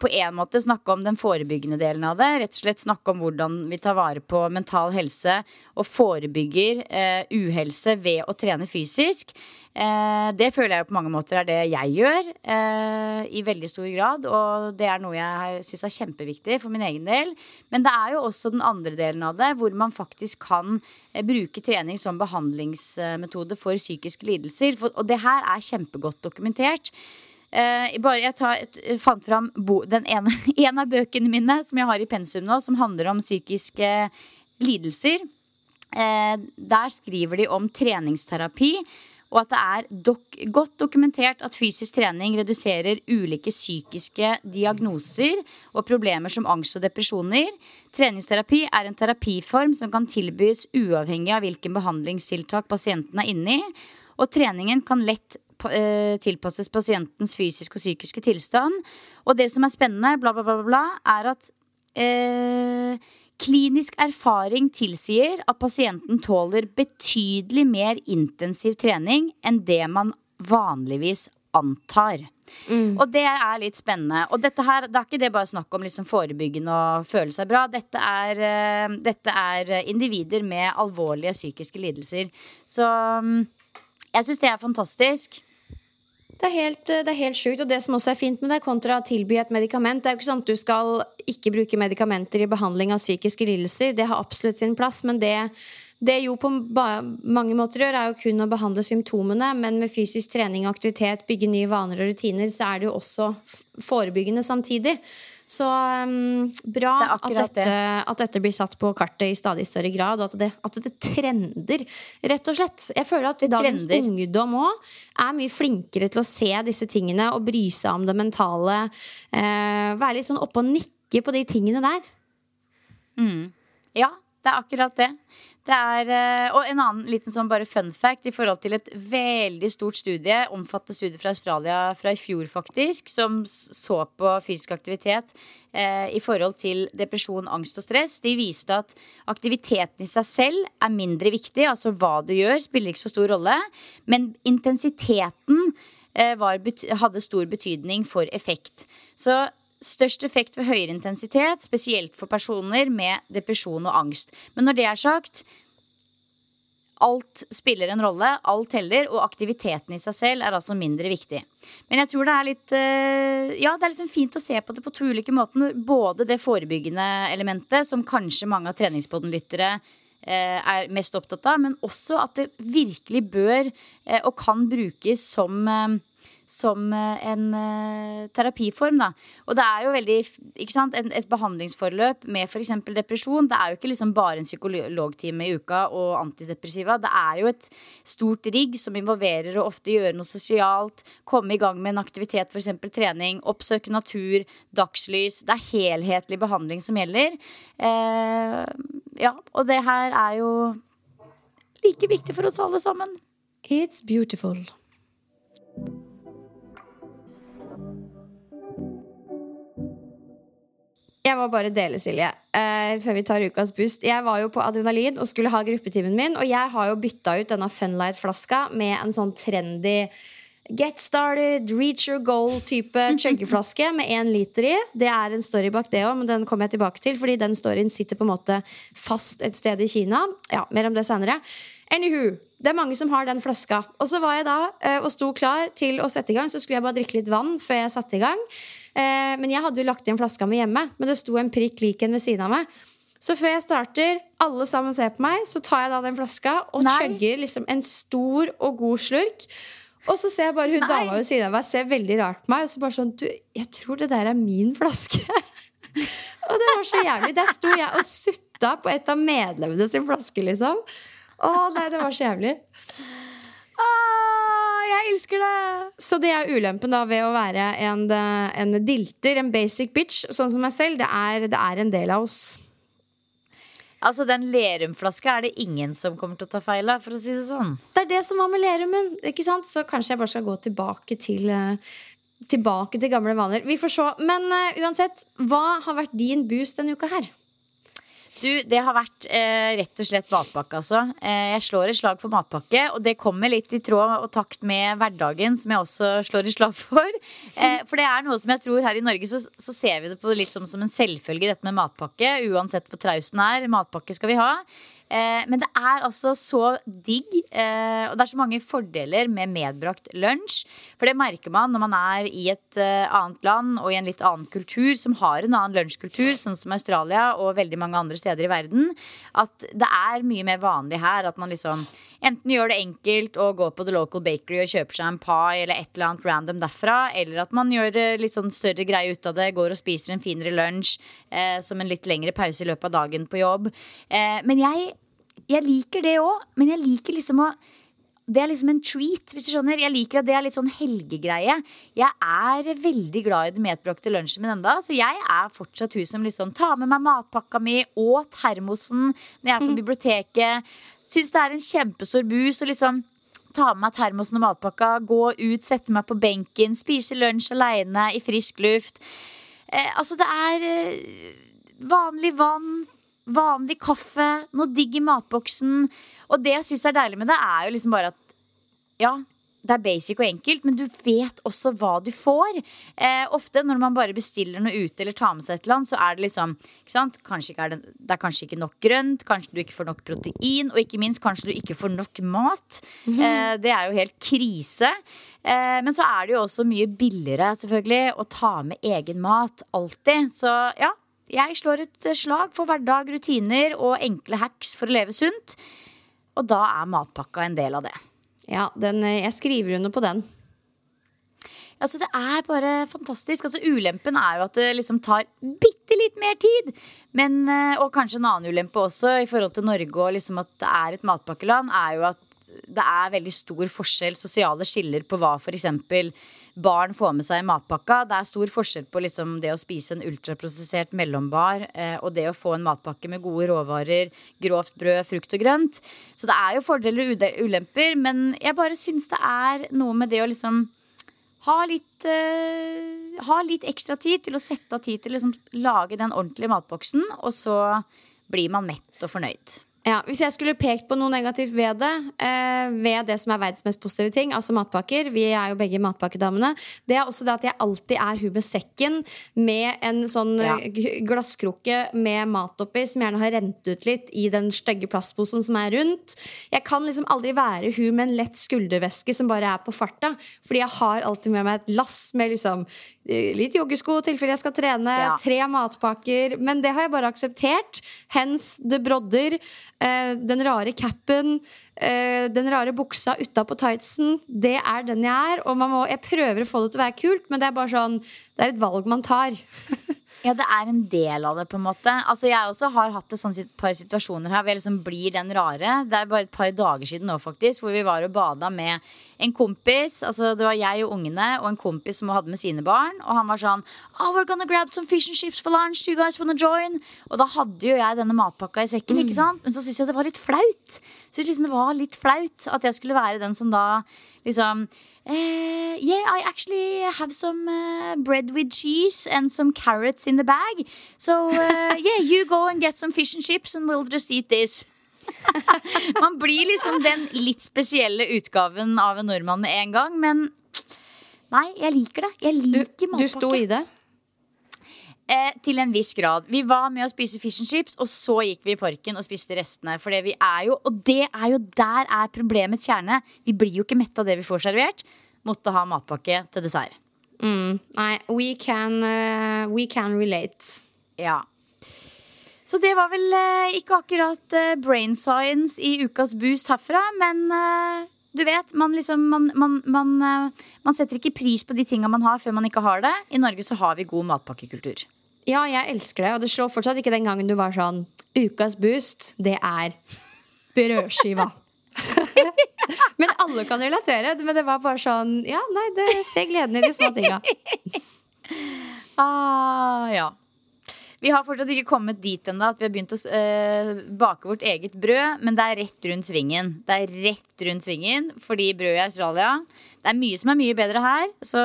[0.00, 2.28] på en måte snakke om den forebyggende delen av det.
[2.42, 5.40] Rett og slett snakke om hvordan vi tar vare på mental helse
[5.76, 9.32] og forebygger eh, uhelse ved å trene fysisk.
[9.72, 13.88] Eh, det føler jeg på mange måter er det jeg gjør, eh, i veldig stor
[13.88, 14.26] grad.
[14.28, 17.32] Og det er noe jeg syns er kjempeviktig for min egen del.
[17.72, 20.80] Men det er jo også den andre delen av det, hvor man faktisk kan
[21.14, 24.76] eh, bruke trening som behandlingsmetode for psykiske lidelser.
[24.92, 26.92] Og det her er kjempegodt dokumentert.
[27.52, 30.32] Eh, bare jeg tar, jeg fant fram bo, den ene,
[30.66, 33.88] en av bøkene mine som jeg har i pensum nå, som handler om psykiske
[34.64, 35.24] lidelser.
[35.92, 38.74] Eh, der skriver de om treningsterapi.
[39.32, 45.40] Og at det er dok godt dokumentert at fysisk trening reduserer ulike psykiske diagnoser
[45.72, 47.48] og problemer som angst og depresjoner.
[47.96, 53.72] Treningsterapi er en terapiform som kan tilbys uavhengig av hvilken behandlingstiltak pasienten er inne i.
[54.20, 55.38] Og treningen kan lett
[55.70, 58.76] eh, tilpasses pasientens fysiske og psykiske tilstand.
[59.24, 60.84] Og det som er spennende, bla, bla, bla, bla
[61.16, 61.52] er at
[61.96, 63.12] eh,
[63.42, 70.12] Klinisk erfaring tilsier at pasienten tåler betydelig mer intensiv trening enn det man
[70.48, 72.22] vanligvis antar.
[72.70, 74.24] Og det er litt spennende.
[74.32, 77.48] Og dette her, det er ikke det bare snakk om liksom forebyggende og føle seg
[77.50, 77.64] bra.
[77.70, 82.30] Dette er, uh, dette er individer med alvorlige psykiske lidelser.
[82.68, 83.40] Så um,
[84.12, 85.42] jeg syns det er fantastisk.
[86.42, 87.60] Det er, helt, det er helt sjukt.
[87.62, 90.16] Og det som også er fint med det, kontra å tilby et medikament Det er
[90.16, 90.88] jo ikke sånn at du skal
[91.30, 93.92] ikke bruke medikamenter i behandling av psykiske lidelser.
[93.94, 95.36] Det har absolutt sin plass, men det
[96.02, 100.32] det jo på mange måter gjør, er jo kun å behandle symptomene, men med fysisk
[100.34, 103.28] trening og aktivitet, bygge nye vaner og rutiner, så er det jo også
[103.86, 104.96] forebyggende samtidig.
[105.52, 107.76] Så um, bra Det at dette, dette,
[108.08, 110.92] at dette blir satt på kartet i stadig større grad, og at det, at det
[111.02, 111.84] trender,
[112.32, 112.88] rett og slett.
[112.96, 114.08] Jeg føler at dagens trender.
[114.08, 114.94] ungdom òg
[115.26, 118.80] er mye flinkere til å se disse tingene og bry seg om det mentale.
[119.28, 122.02] Uh, være litt sånn oppe og nikke på de tingene der.
[123.98, 124.08] Ja,
[124.42, 125.12] det er akkurat det.
[125.62, 128.88] Det er, eh, og en annen liten sånn bare fun fact i forhold til et
[128.98, 134.74] veldig stort studie, omfattende studie fra Australia fra i fjor faktisk, som så på fysisk
[134.74, 135.30] aktivitet
[135.70, 138.18] eh, i forhold til depresjon, angst og stress.
[138.26, 138.96] De viste at
[139.30, 143.30] aktiviteten i seg selv er mindre viktig, altså hva du gjør spiller ikke så stor
[143.36, 143.54] rolle,
[144.10, 145.68] men intensiteten
[146.18, 146.58] eh, var,
[147.04, 148.88] hadde stor betydning for effekt.
[149.14, 149.44] Så
[149.82, 154.30] Størst effekt ved høyere intensitet, spesielt for personer med depresjon og angst.
[154.54, 155.42] Men når det er sagt,
[157.02, 161.40] alt spiller en rolle, alt teller, og aktiviteten i seg selv er altså mindre viktig.
[161.90, 164.76] Men jeg tror det er litt eh, Ja, det er liksom fint å se på
[164.76, 165.74] det på to ulike måter.
[165.74, 171.76] Både det forebyggende elementet, som kanskje mange av treningspodden-lyttere eh, er mest opptatt av, men
[171.82, 175.66] også at det virkelig bør eh, og kan brukes som,
[176.52, 179.00] som eh, en eh, terapiform.
[179.00, 179.08] Da.
[179.48, 180.18] Og det er jo veldig
[180.64, 182.74] ikke sant, et behandlingsforløp med f.eks.
[182.92, 183.48] depresjon.
[183.48, 186.98] Det er jo ikke liksom bare en psykologtime i uka og antidepressiva.
[187.00, 187.70] Det er jo et
[188.14, 192.52] stort rigg som involverer å ofte gjøre noe sosialt, komme i gang med en aktivitet,
[192.52, 192.70] f.eks.
[192.92, 194.44] trening, oppsøke natur,
[194.76, 195.42] dagslys.
[195.48, 197.40] Det er helhetlig behandling som gjelder.
[197.80, 198.62] Eh,
[199.22, 200.52] ja, og det her er jo
[201.82, 203.16] like viktig for oss alle sammen.
[203.64, 204.58] It's beautiful.
[211.22, 214.02] Jeg må bare dele, Silje, uh, før vi tar ukas boost.
[214.02, 217.36] Jeg var jo på adrenalin og skulle ha gruppetimen min, og jeg har jo bytta
[217.38, 220.08] ut denne Funlight-flaska med en sånn trendy
[220.70, 224.76] Get started, reach your goal-type chuggeflaske med én liter i.
[224.94, 227.18] Det er en story bak det òg, men den kommer jeg tilbake til.
[227.18, 228.60] Fordi den storyen sitter på en måte
[228.94, 230.22] fast et sted i Kina.
[230.52, 231.40] Ja, Mer om det senere.
[231.92, 233.82] Anywho, det er mange som har den flaska.
[233.98, 236.48] Og så var jeg da eh, og sto klar til å sette i gang.
[236.48, 238.46] Så skulle jeg bare drikke litt vann før jeg satte i gang.
[238.94, 240.86] Eh, men jeg hadde jo lagt igjen flaska mi hjemme.
[240.94, 242.70] Men det sto en prikk lik en ved siden av meg.
[243.22, 246.56] Så før jeg starter, alle sammen ser på meg, så tar jeg da den flaska
[246.74, 249.46] og chugger liksom en stor og god slurk.
[250.10, 250.90] Og så ser jeg bare hun Nei.
[250.90, 252.66] dama ved siden av meg ser veldig rart på meg.
[252.66, 253.26] Og så bare sånn Du,
[253.58, 255.22] jeg tror det der er min flaske.
[256.50, 257.34] og det var så jævlig.
[257.38, 260.82] Der sto jeg og sutta på et av medlemmene sin flaske, liksom.
[261.42, 262.56] Å nei, det var så jævlig.
[263.82, 263.86] Å,
[264.86, 265.54] jeg elsker det!
[266.02, 270.50] Så det er ulempen da ved å være en, en dilter, en basic bitch, sånn
[270.52, 271.00] som meg selv.
[271.02, 272.38] Det er, det er en del av oss.
[274.02, 277.20] Altså, Den Lerum-flaska er det ingen som kommer til å ta feil av, for å
[277.22, 277.76] si det sånn.
[277.94, 279.12] Det er det som var med Lerumen.
[279.30, 279.68] Ikke sant?
[279.70, 281.94] Så kanskje jeg bare skal gå tilbake til eh,
[282.50, 283.62] Tilbake til gamle vaner.
[283.62, 284.04] Vi får se.
[284.26, 287.28] Men uh, uansett, hva har vært din boost denne uka her?
[288.42, 291.04] Du, Det har vært eh, rett og slett matpakke, altså.
[291.22, 294.64] Eh, jeg slår et slag for matpakke, og det kommer litt i tråd og takt
[294.66, 297.20] med hverdagen, som jeg også slår et slag for.
[297.54, 300.10] Eh, for det er noe som jeg tror her i Norge så, så ser vi
[300.10, 302.34] det på litt som, som en selvfølge, dette med matpakke.
[302.50, 303.70] Uansett hvor traust den er.
[303.70, 304.50] Matpakke skal vi ha.
[305.12, 309.52] Eh, men det er altså så digg, eh, og det er så mange fordeler med
[309.52, 310.62] medbrakt lunsj.
[310.96, 314.08] For det merker man når man er i et eh, annet land og i en
[314.08, 318.20] litt annen kultur, som har en annen lunsjkultur, sånn som Australia og veldig mange andre
[318.20, 318.88] steder i verden,
[319.36, 321.84] at det er mye mer vanlig her at man liksom
[322.22, 325.64] enten gjør det enkelt og går på the local bakery og kjøper seg en pie
[325.64, 329.28] eller et eller annet random derfra, eller at man gjør litt sånn større greie ut
[329.28, 330.94] av det, går og spiser en finere lunsj
[331.28, 333.72] eh, som en litt lengre pause i løpet av dagen på jobb.
[334.08, 334.92] Eh, men jeg
[335.52, 337.52] jeg liker det òg, men jeg liker liksom å
[338.32, 339.80] det er liksom en treat, hvis du skjønner.
[339.82, 341.56] Jeg liker at det er litt sånn helgegreie.
[341.98, 346.06] Jeg er veldig glad i den medbrakte lunsjen min enda, så jeg er fortsatt hun
[346.08, 350.74] som liksom tar med meg matpakka mi og termosen når jeg er på biblioteket.
[351.12, 353.02] Syns det er en kjempestor bus å liksom
[353.52, 358.08] ta med meg termosen og matpakka, gå ut, sette meg på benken, spise lunsj aleine
[358.16, 359.02] i frisk luft.
[359.66, 361.34] Eh, altså, det er eh,
[361.90, 362.84] vanlig vann,
[363.30, 365.84] vanlig kaffe, noe digg i matboksen.
[366.32, 368.36] Og det jeg syns er deilig med det, er jo liksom bare at
[369.02, 369.16] ja,
[369.62, 372.58] det er basic og enkelt, men du vet også hva du får.
[372.96, 375.90] Eh, ofte når man bare bestiller noe ute eller tar med seg et eller annet,
[375.92, 379.62] så er det liksom ikke er det, det er kanskje ikke nok grønt, kanskje du
[379.62, 382.80] ikke får nok protein, og ikke minst kanskje du ikke får nok mat.
[383.06, 384.90] eh, det er jo helt krise.
[385.42, 389.62] Eh, men så er det jo også mye billigere selvfølgelig å ta med egen mat.
[389.78, 390.34] Alltid.
[390.34, 390.90] Så ja,
[391.32, 395.56] jeg slår et slag for hverdag, rutiner og enkle hacks for å leve sunt.
[396.36, 397.96] Og da er matpakka en del av det.
[398.50, 400.22] Ja, den, eh, jeg skriver under på den.
[401.82, 403.44] Altså, det er bare fantastisk.
[403.44, 406.76] Altså, ulempen er jo at det liksom tar bitte litt mer tid.
[407.12, 410.50] Men, eh, og kanskje en annen ulempe også i forhold til Norge og liksom at
[410.62, 412.20] det er et matpakkeland, er jo at
[412.68, 415.66] det er veldig stor forskjell, sosiale skiller på hva f.eks.
[416.54, 418.02] barn får med seg i matpakka.
[418.08, 422.28] Det er stor forskjell på liksom det å spise en ultraprosessert mellombar eh, og det
[422.28, 425.80] å få en matpakke med gode råvarer, grovt brød, frukt og grønt.
[426.16, 430.12] Så det er jo fordeler og ulemper, men jeg bare syns det er noe med
[430.12, 430.66] det å liksom
[431.48, 435.34] ha litt, eh, ha litt ekstra tid til å sette av tid til å liksom
[435.58, 437.58] lage den ordentlige matboksen, og så
[438.32, 439.62] blir man mett og fornøyd.
[439.82, 441.90] Ja, hvis jeg skulle pekt på noe negativt ved det,
[442.22, 445.80] eh, ved det som er verdens mest positive ting, altså matpakker Vi er jo begge
[445.82, 446.52] matpakkedamene.
[446.86, 449.00] Det er også det at jeg alltid er hun med sekken
[449.34, 450.54] med en sånn Ja.
[450.62, 455.42] eh, glasskrukke med mat oppi, som gjerne har rent ut litt i den stygge plastposen
[455.42, 456.14] som er rundt.
[456.52, 460.16] Jeg kan liksom aldri være hun med en lett skulderveske som bare er på farta.
[460.46, 462.66] Fordi jeg har alltid med meg et lass med liksom
[463.06, 465.16] litt joggesko i tilfelle jeg skal trene, Ja.
[465.18, 466.38] tre matpakker.
[466.38, 467.80] Men det har jeg bare akseptert.
[468.14, 469.38] Hens det brodder,
[469.80, 471.40] eh, den rare capen,
[471.76, 474.20] eh, den rare buksa utapå tightsen.
[474.28, 475.42] Det er den jeg er.
[475.46, 477.52] Og man må, jeg prøver å få det til å være kult, men det er
[477.52, 479.30] bare sånn Det er et valg man tar.
[480.22, 481.92] Ja, det er en del av det, på en måte.
[482.06, 485.32] Altså, Jeg også har hatt et sånt par situasjoner her hvor jeg liksom blir den
[485.34, 485.80] rare.
[485.88, 488.78] Det er bare et par dager siden nå, faktisk, hvor vi var og bada med
[489.18, 490.02] en kompis.
[490.06, 492.94] Altså, Det var jeg og ungene og en kompis som hadde med sine barn.
[493.02, 493.64] Og han var sånn
[493.98, 495.82] Oh, we're gonna grab some fish and chips for lunch.
[495.84, 496.78] Do you guys wanna join?
[497.10, 499.42] Og da hadde jo jeg denne matpakka i sekken, ikke sant?
[499.42, 500.80] Men så syntes jeg det var litt flaut.
[501.10, 503.82] Synes liksom det var litt flaut at jeg skulle være den som da
[504.24, 504.68] liksom
[505.04, 510.22] Eh, yeah, I actually have some uh, bread with cheese and some carrots in the
[510.24, 510.66] bag.
[510.96, 514.28] So uh, yeah, you go and get some fish and chips and we'll just eat
[514.28, 514.66] this.
[516.00, 520.20] Man blir liksom den litt spesielle utgaven av en nordmann med en gang, men
[521.34, 522.12] nei, jeg liker det.
[522.22, 523.08] Jeg Du, liker du matpakke.
[523.16, 523.64] sto i det.
[525.10, 526.28] Eh, til en viss grad.
[526.30, 529.04] Vi var med å spise fish and chips, og så gikk vi i parken og
[529.04, 529.74] spiste restene.
[529.82, 533.00] For det vi er jo, og det er jo der er problemets kjerne.
[533.26, 534.86] Vi blir jo ikke mette av det vi får servert.
[535.28, 536.78] Måtte ha matpakke til dessert.
[537.22, 537.58] Mm.
[537.78, 540.62] Nei, we can, uh, we can relate.
[540.98, 541.20] Ja.
[542.44, 547.22] Så det var vel eh, ikke akkurat eh, brain science i ukas boost herfra, men
[547.32, 551.64] eh, du vet, man liksom man, man, man, eh, man setter ikke pris på de
[551.68, 552.92] tinga man har, før man ikke har det.
[553.10, 554.84] I Norge så har vi god matpakkekultur.
[555.28, 557.84] Ja, jeg elsker det, og det slår fortsatt ikke den gangen du var sånn
[558.18, 559.72] Ukas boost, det er
[560.56, 561.30] brødskiva.
[563.00, 564.12] men alle kan relatere.
[564.20, 567.22] Men det var bare sånn Ja, nei, det ser gleden i de små tinga.
[569.00, 570.10] Ah, ja.
[571.02, 574.44] Vi har fortsatt ikke kommet dit ennå at vi har begynt å uh, bake vårt
[574.46, 576.52] eget brød, men det er rett rundt svingen.
[576.68, 579.32] Det er rett rundt svingen, fordi brød i Australia
[579.82, 581.08] Det er mye som er mye bedre her.
[581.26, 581.42] Så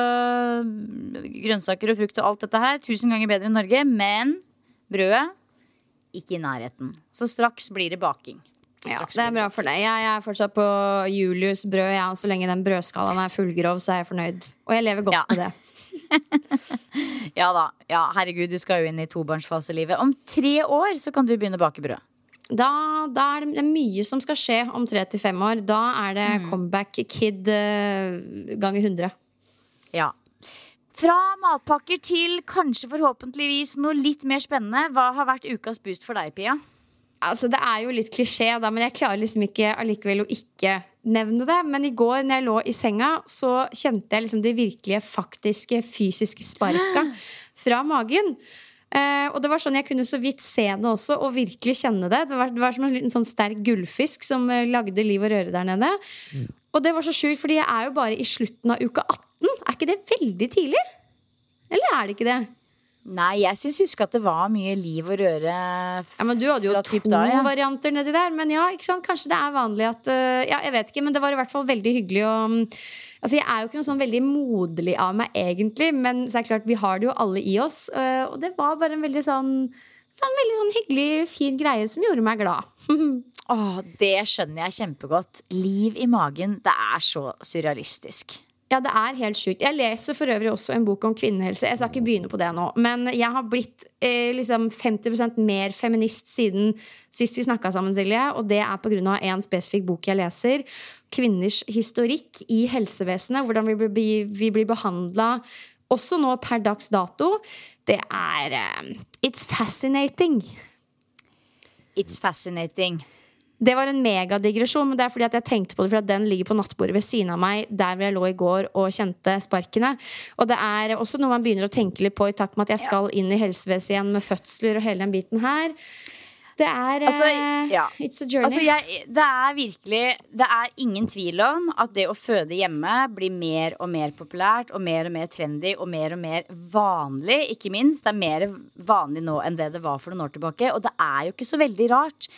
[1.42, 3.82] grønnsaker og frukt og alt dette her, tusen ganger bedre enn Norge.
[3.88, 4.36] Men
[4.92, 5.24] brødet
[6.16, 6.94] ikke i nærheten.
[7.12, 8.38] Så straks blir det baking.
[8.86, 9.80] Ja, det er bra for deg.
[9.82, 10.64] Jeg, jeg er fortsatt på
[11.10, 14.46] Julius brød, Jeg, og så lenge den brødskalaen er fullgrov, så er jeg fornøyd.
[14.70, 15.24] Og jeg lever godt Ja.
[15.28, 15.50] med det.
[17.38, 17.68] Ja da.
[17.90, 19.98] Ja, herregud, du skal jo inn i tobarnsfaselivet.
[20.02, 22.00] Om tre år så kan du begynne å bake brød.
[22.48, 22.68] Da,
[23.12, 25.60] da er det, mye som skal skje om tre til fem år.
[25.68, 26.46] Da er det Mm.
[26.50, 29.10] comeback kid uh, ganger 100.
[29.92, 30.10] Ja.
[30.98, 34.88] Fra matpakker til kanskje forhåpentligvis noe litt mer spennende.
[34.96, 36.56] Hva har vært ukas boost for deg, Pia?
[37.20, 40.78] Altså, det er jo litt klisjé, da, men jeg klarer liksom ikke allikevel å ikke
[41.10, 41.58] nevne det.
[41.68, 45.82] Men i går når jeg lå i senga, så kjente jeg liksom det virkelige, faktiske,
[45.86, 47.04] fysiske sparka
[47.62, 48.34] fra magen.
[48.88, 52.08] Uh, og det var sånn Jeg kunne så vidt se det også, og virkelig kjenne
[52.08, 52.22] det.
[52.30, 55.32] Det var, det var som en liten sånn sterk gullfisk som uh, lagde liv og
[55.34, 55.90] røre der nede.
[56.72, 59.50] Og det var så sjukt, fordi jeg er jo bare i slutten av uka 18.
[59.58, 60.86] Er ikke det veldig tidlig?
[61.68, 62.38] Eller er det ikke det?
[63.08, 65.56] Nei, jeg syns huske at det var mye liv og røre.
[66.04, 67.42] Ja, men Du hadde jo to da, ja.
[67.46, 68.34] varianter nedi der.
[68.36, 69.04] Men ja, ikke sant?
[69.06, 71.52] kanskje det er vanlig at øh, Ja, jeg vet ikke, men det var i hvert
[71.52, 72.58] fall veldig hyggelig å mm,
[73.18, 76.44] Altså, Jeg er jo ikke noe sånn veldig moderlig av meg, egentlig, men så er
[76.44, 77.88] det klart, vi har det jo alle i oss.
[77.90, 79.54] øh, og det var bare en veldig sånn
[80.18, 82.66] en veldig sånn hyggelig, fin greie som gjorde meg glad.
[83.54, 85.42] Åh, det skjønner jeg kjempegodt.
[85.54, 86.58] Liv i magen.
[86.64, 88.34] Det er så surrealistisk.
[88.68, 89.62] Ja, det er helt sjukt.
[89.64, 91.64] Jeg leser for øvrig også en bok om kvinnehelse.
[91.70, 95.72] Jeg skal ikke begynne på det nå, men jeg har blitt eh, liksom 50% mer
[95.72, 96.74] feminist siden
[97.08, 98.26] sist vi snakka sammen, Silje.
[98.36, 99.16] Og det er pga.
[99.32, 100.66] en spesifikk bok jeg leser.
[101.08, 103.48] Kvinners historikk i helsevesenet.
[103.48, 105.38] Hvordan vi blir, vi blir behandla
[105.88, 107.38] også nå per dags dato.
[107.88, 110.42] Det er eh, It's fascinating.
[111.96, 113.00] It's fascinating.
[113.58, 116.10] Det var en megadigresjon, men det er fordi at jeg tenkte på det fordi at
[116.12, 118.92] den ligger på nattbordet ved siden av meg der hvor jeg lå i går og
[118.94, 119.96] kjente sparkene.
[120.38, 122.76] Og det er også noe man begynner å tenke litt på i takt med at
[122.76, 125.74] jeg skal inn i helsevesenet igjen med fødsler og hele den biten her.
[126.58, 127.84] Det er Altså, eh, ja.
[128.02, 128.46] It's a journey.
[128.48, 132.94] Altså, jeg, det er virkelig Det er ingen tvil om at det å føde hjemme
[133.14, 137.44] blir mer og mer populært og mer og mer trendy og mer og mer vanlig,
[137.54, 138.04] ikke minst.
[138.04, 140.72] Det er mer vanlig nå enn det det var for noen år tilbake.
[140.74, 142.30] Og det er jo ikke så veldig rart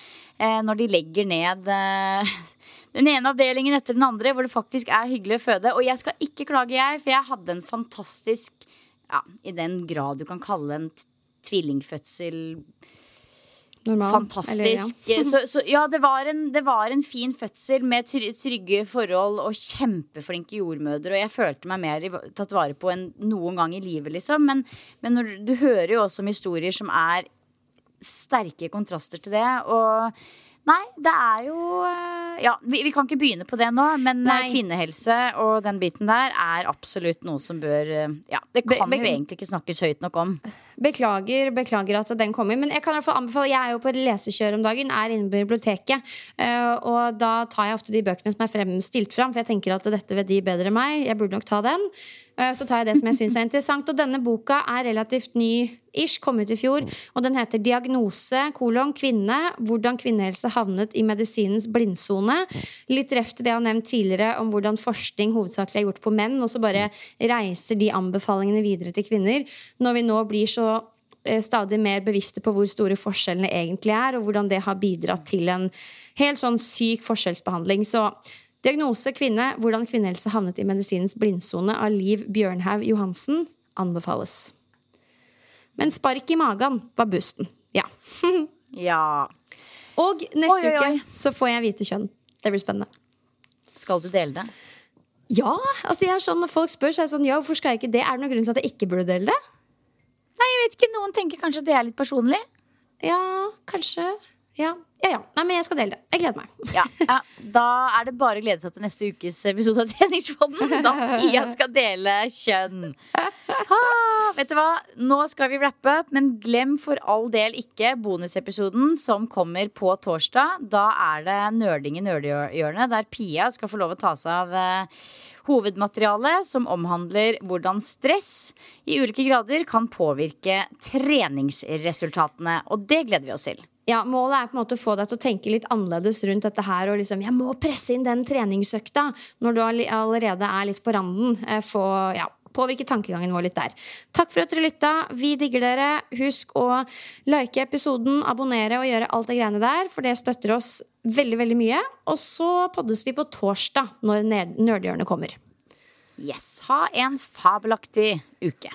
[0.65, 2.35] når de legger ned eh,
[2.97, 5.75] den ene avdelingen etter den andre hvor det faktisk er hyggelig å føde.
[5.77, 8.69] Og jeg skal ikke klage, jeg, for jeg hadde en fantastisk
[9.11, 10.91] ja, I den grad du kan kalle en
[11.47, 12.37] tvillingfødsel
[13.89, 15.09] Normal, Fantastisk.
[15.09, 19.41] eller, Så, så ja, det var, en, det var en fin fødsel med trygge forhold
[19.41, 21.15] og kjempeflinke jordmødre.
[21.15, 24.45] Og jeg følte meg mer tatt vare på enn noen gang i livet, liksom.
[24.51, 24.65] Men,
[25.01, 27.25] men når, du hører jo også om historier som er
[28.03, 29.47] sterke kontraster til det.
[29.71, 30.13] Og
[30.69, 31.57] Nei, det er jo
[31.89, 34.51] eh, Ja, vi, vi kan ikke begynne på det nå, men eh, Nei.
[34.53, 38.93] kvinnehelse og den biten der er absolutt noe som bør eh, Ja, det Be- kan
[38.93, 40.35] be- jo egentlig ikke snakkes høyt nok om.
[40.81, 42.57] Beklager, beklager at den kommer.
[42.57, 45.13] Men jeg kan i hvert fall anbefale Jeg er jo på lesekjør om dagen, er
[45.15, 46.01] inne på biblioteket.
[46.39, 49.51] eh, og da tar jeg ofte de bøkene som er frem, stilt fram, for jeg
[49.53, 51.07] tenker at dette vet de bedre enn meg.
[51.07, 51.89] Jeg burde nok ta den.
[52.41, 53.93] Eh, så tar jeg det som jeg syns er interessant.
[53.93, 55.53] Og denne boka er relativt ny.
[55.91, 56.85] Ish, kom ut i fjor,
[57.19, 59.39] og den heter 'Diagnose kolon kvinne.
[59.59, 62.47] Hvordan kvinnehelse havnet i medisinens blindsone'.
[62.95, 66.15] Litt reft til det jeg har nevnt tidligere om hvordan forskning hovedsakelig er gjort på
[66.15, 69.45] menn, og så bare reiser de anbefalingene videre til kvinner.
[69.81, 70.70] Når vi nå blir så
[71.45, 75.49] stadig mer bevisste på hvor store forskjellene egentlig er, og hvordan det har bidratt til
[75.53, 75.67] en
[76.21, 77.85] helt sånn syk forskjellsbehandling.
[77.85, 78.09] Så
[78.65, 79.55] Diagnose kvinne.
[79.61, 83.47] Hvordan kvinnehelse havnet i medisinens blindsone av Liv Bjørnhaug Johansen
[83.81, 84.53] anbefales.
[85.81, 87.49] Men spark i magen var boosten.
[87.77, 87.89] Ja.
[88.71, 89.27] Ja.
[89.99, 90.91] Og neste Oi, oi, oi.
[91.01, 92.05] uke så får jeg hvite kjønn.
[92.39, 92.87] Det blir spennende.
[93.75, 94.45] Skal du dele det?
[95.35, 97.75] Ja, altså jeg er sånn, Når folk spør, så er jeg sånn Ja, hvorfor skal
[97.75, 98.05] jeg ikke det?
[98.07, 99.51] Er det noen grunn til at jeg ikke burde dele det?
[100.41, 100.93] Nei, jeg vet ikke.
[100.97, 102.41] Noen tenker kanskje at det er litt personlig.
[103.05, 103.21] Ja,
[103.71, 104.07] kanskje.
[104.59, 105.11] Ja, ja.
[105.15, 105.19] ja.
[105.39, 106.01] Nei, men jeg skal dele det.
[106.13, 106.73] Jeg gleder meg.
[106.75, 107.19] Ja, ja.
[107.55, 107.67] Da
[107.97, 110.75] er det bare å glede seg til neste ukes episode av Treningsfonden.
[110.85, 112.91] Da Pia skal dele kjønn.
[113.71, 113.81] Ha,
[114.37, 114.69] vet du hva?
[115.01, 119.95] Nå skal vi wrappe up, men glem for all del ikke bonusepisoden som kommer på
[120.05, 120.69] torsdag.
[120.73, 124.89] Da er det Nerding i nerdehjørnet, der Pia skal få lov å ta seg av
[125.41, 132.61] eh, hovedmateriale som omhandler hvordan stress i ulike grader kan påvirke treningsresultatene.
[132.71, 133.61] Og det gleder vi oss til.
[133.89, 136.47] Ja, Målet er på en måte å få deg til å tenke litt annerledes rundt
[136.47, 136.93] dette her.
[136.93, 139.09] Og liksom, jeg må presse inn den treningsøkta
[139.43, 141.41] når du allerede er litt på randen.
[141.49, 141.83] Eh, Få,
[142.15, 143.75] ja, påvirke tankegangen vår litt der.
[144.17, 144.93] Takk for at dere lytta.
[145.17, 145.91] Vi digger dere.
[146.21, 146.83] Husk å
[147.31, 151.61] like episoden, abonnere og gjøre alt det greiene der, for det støtter oss veldig veldig
[151.61, 151.85] mye.
[152.11, 154.27] Og så poddes vi på torsdag når
[154.59, 155.37] Nerdhjørnet kommer.
[156.21, 158.75] Yes, ha en fabelaktig uke.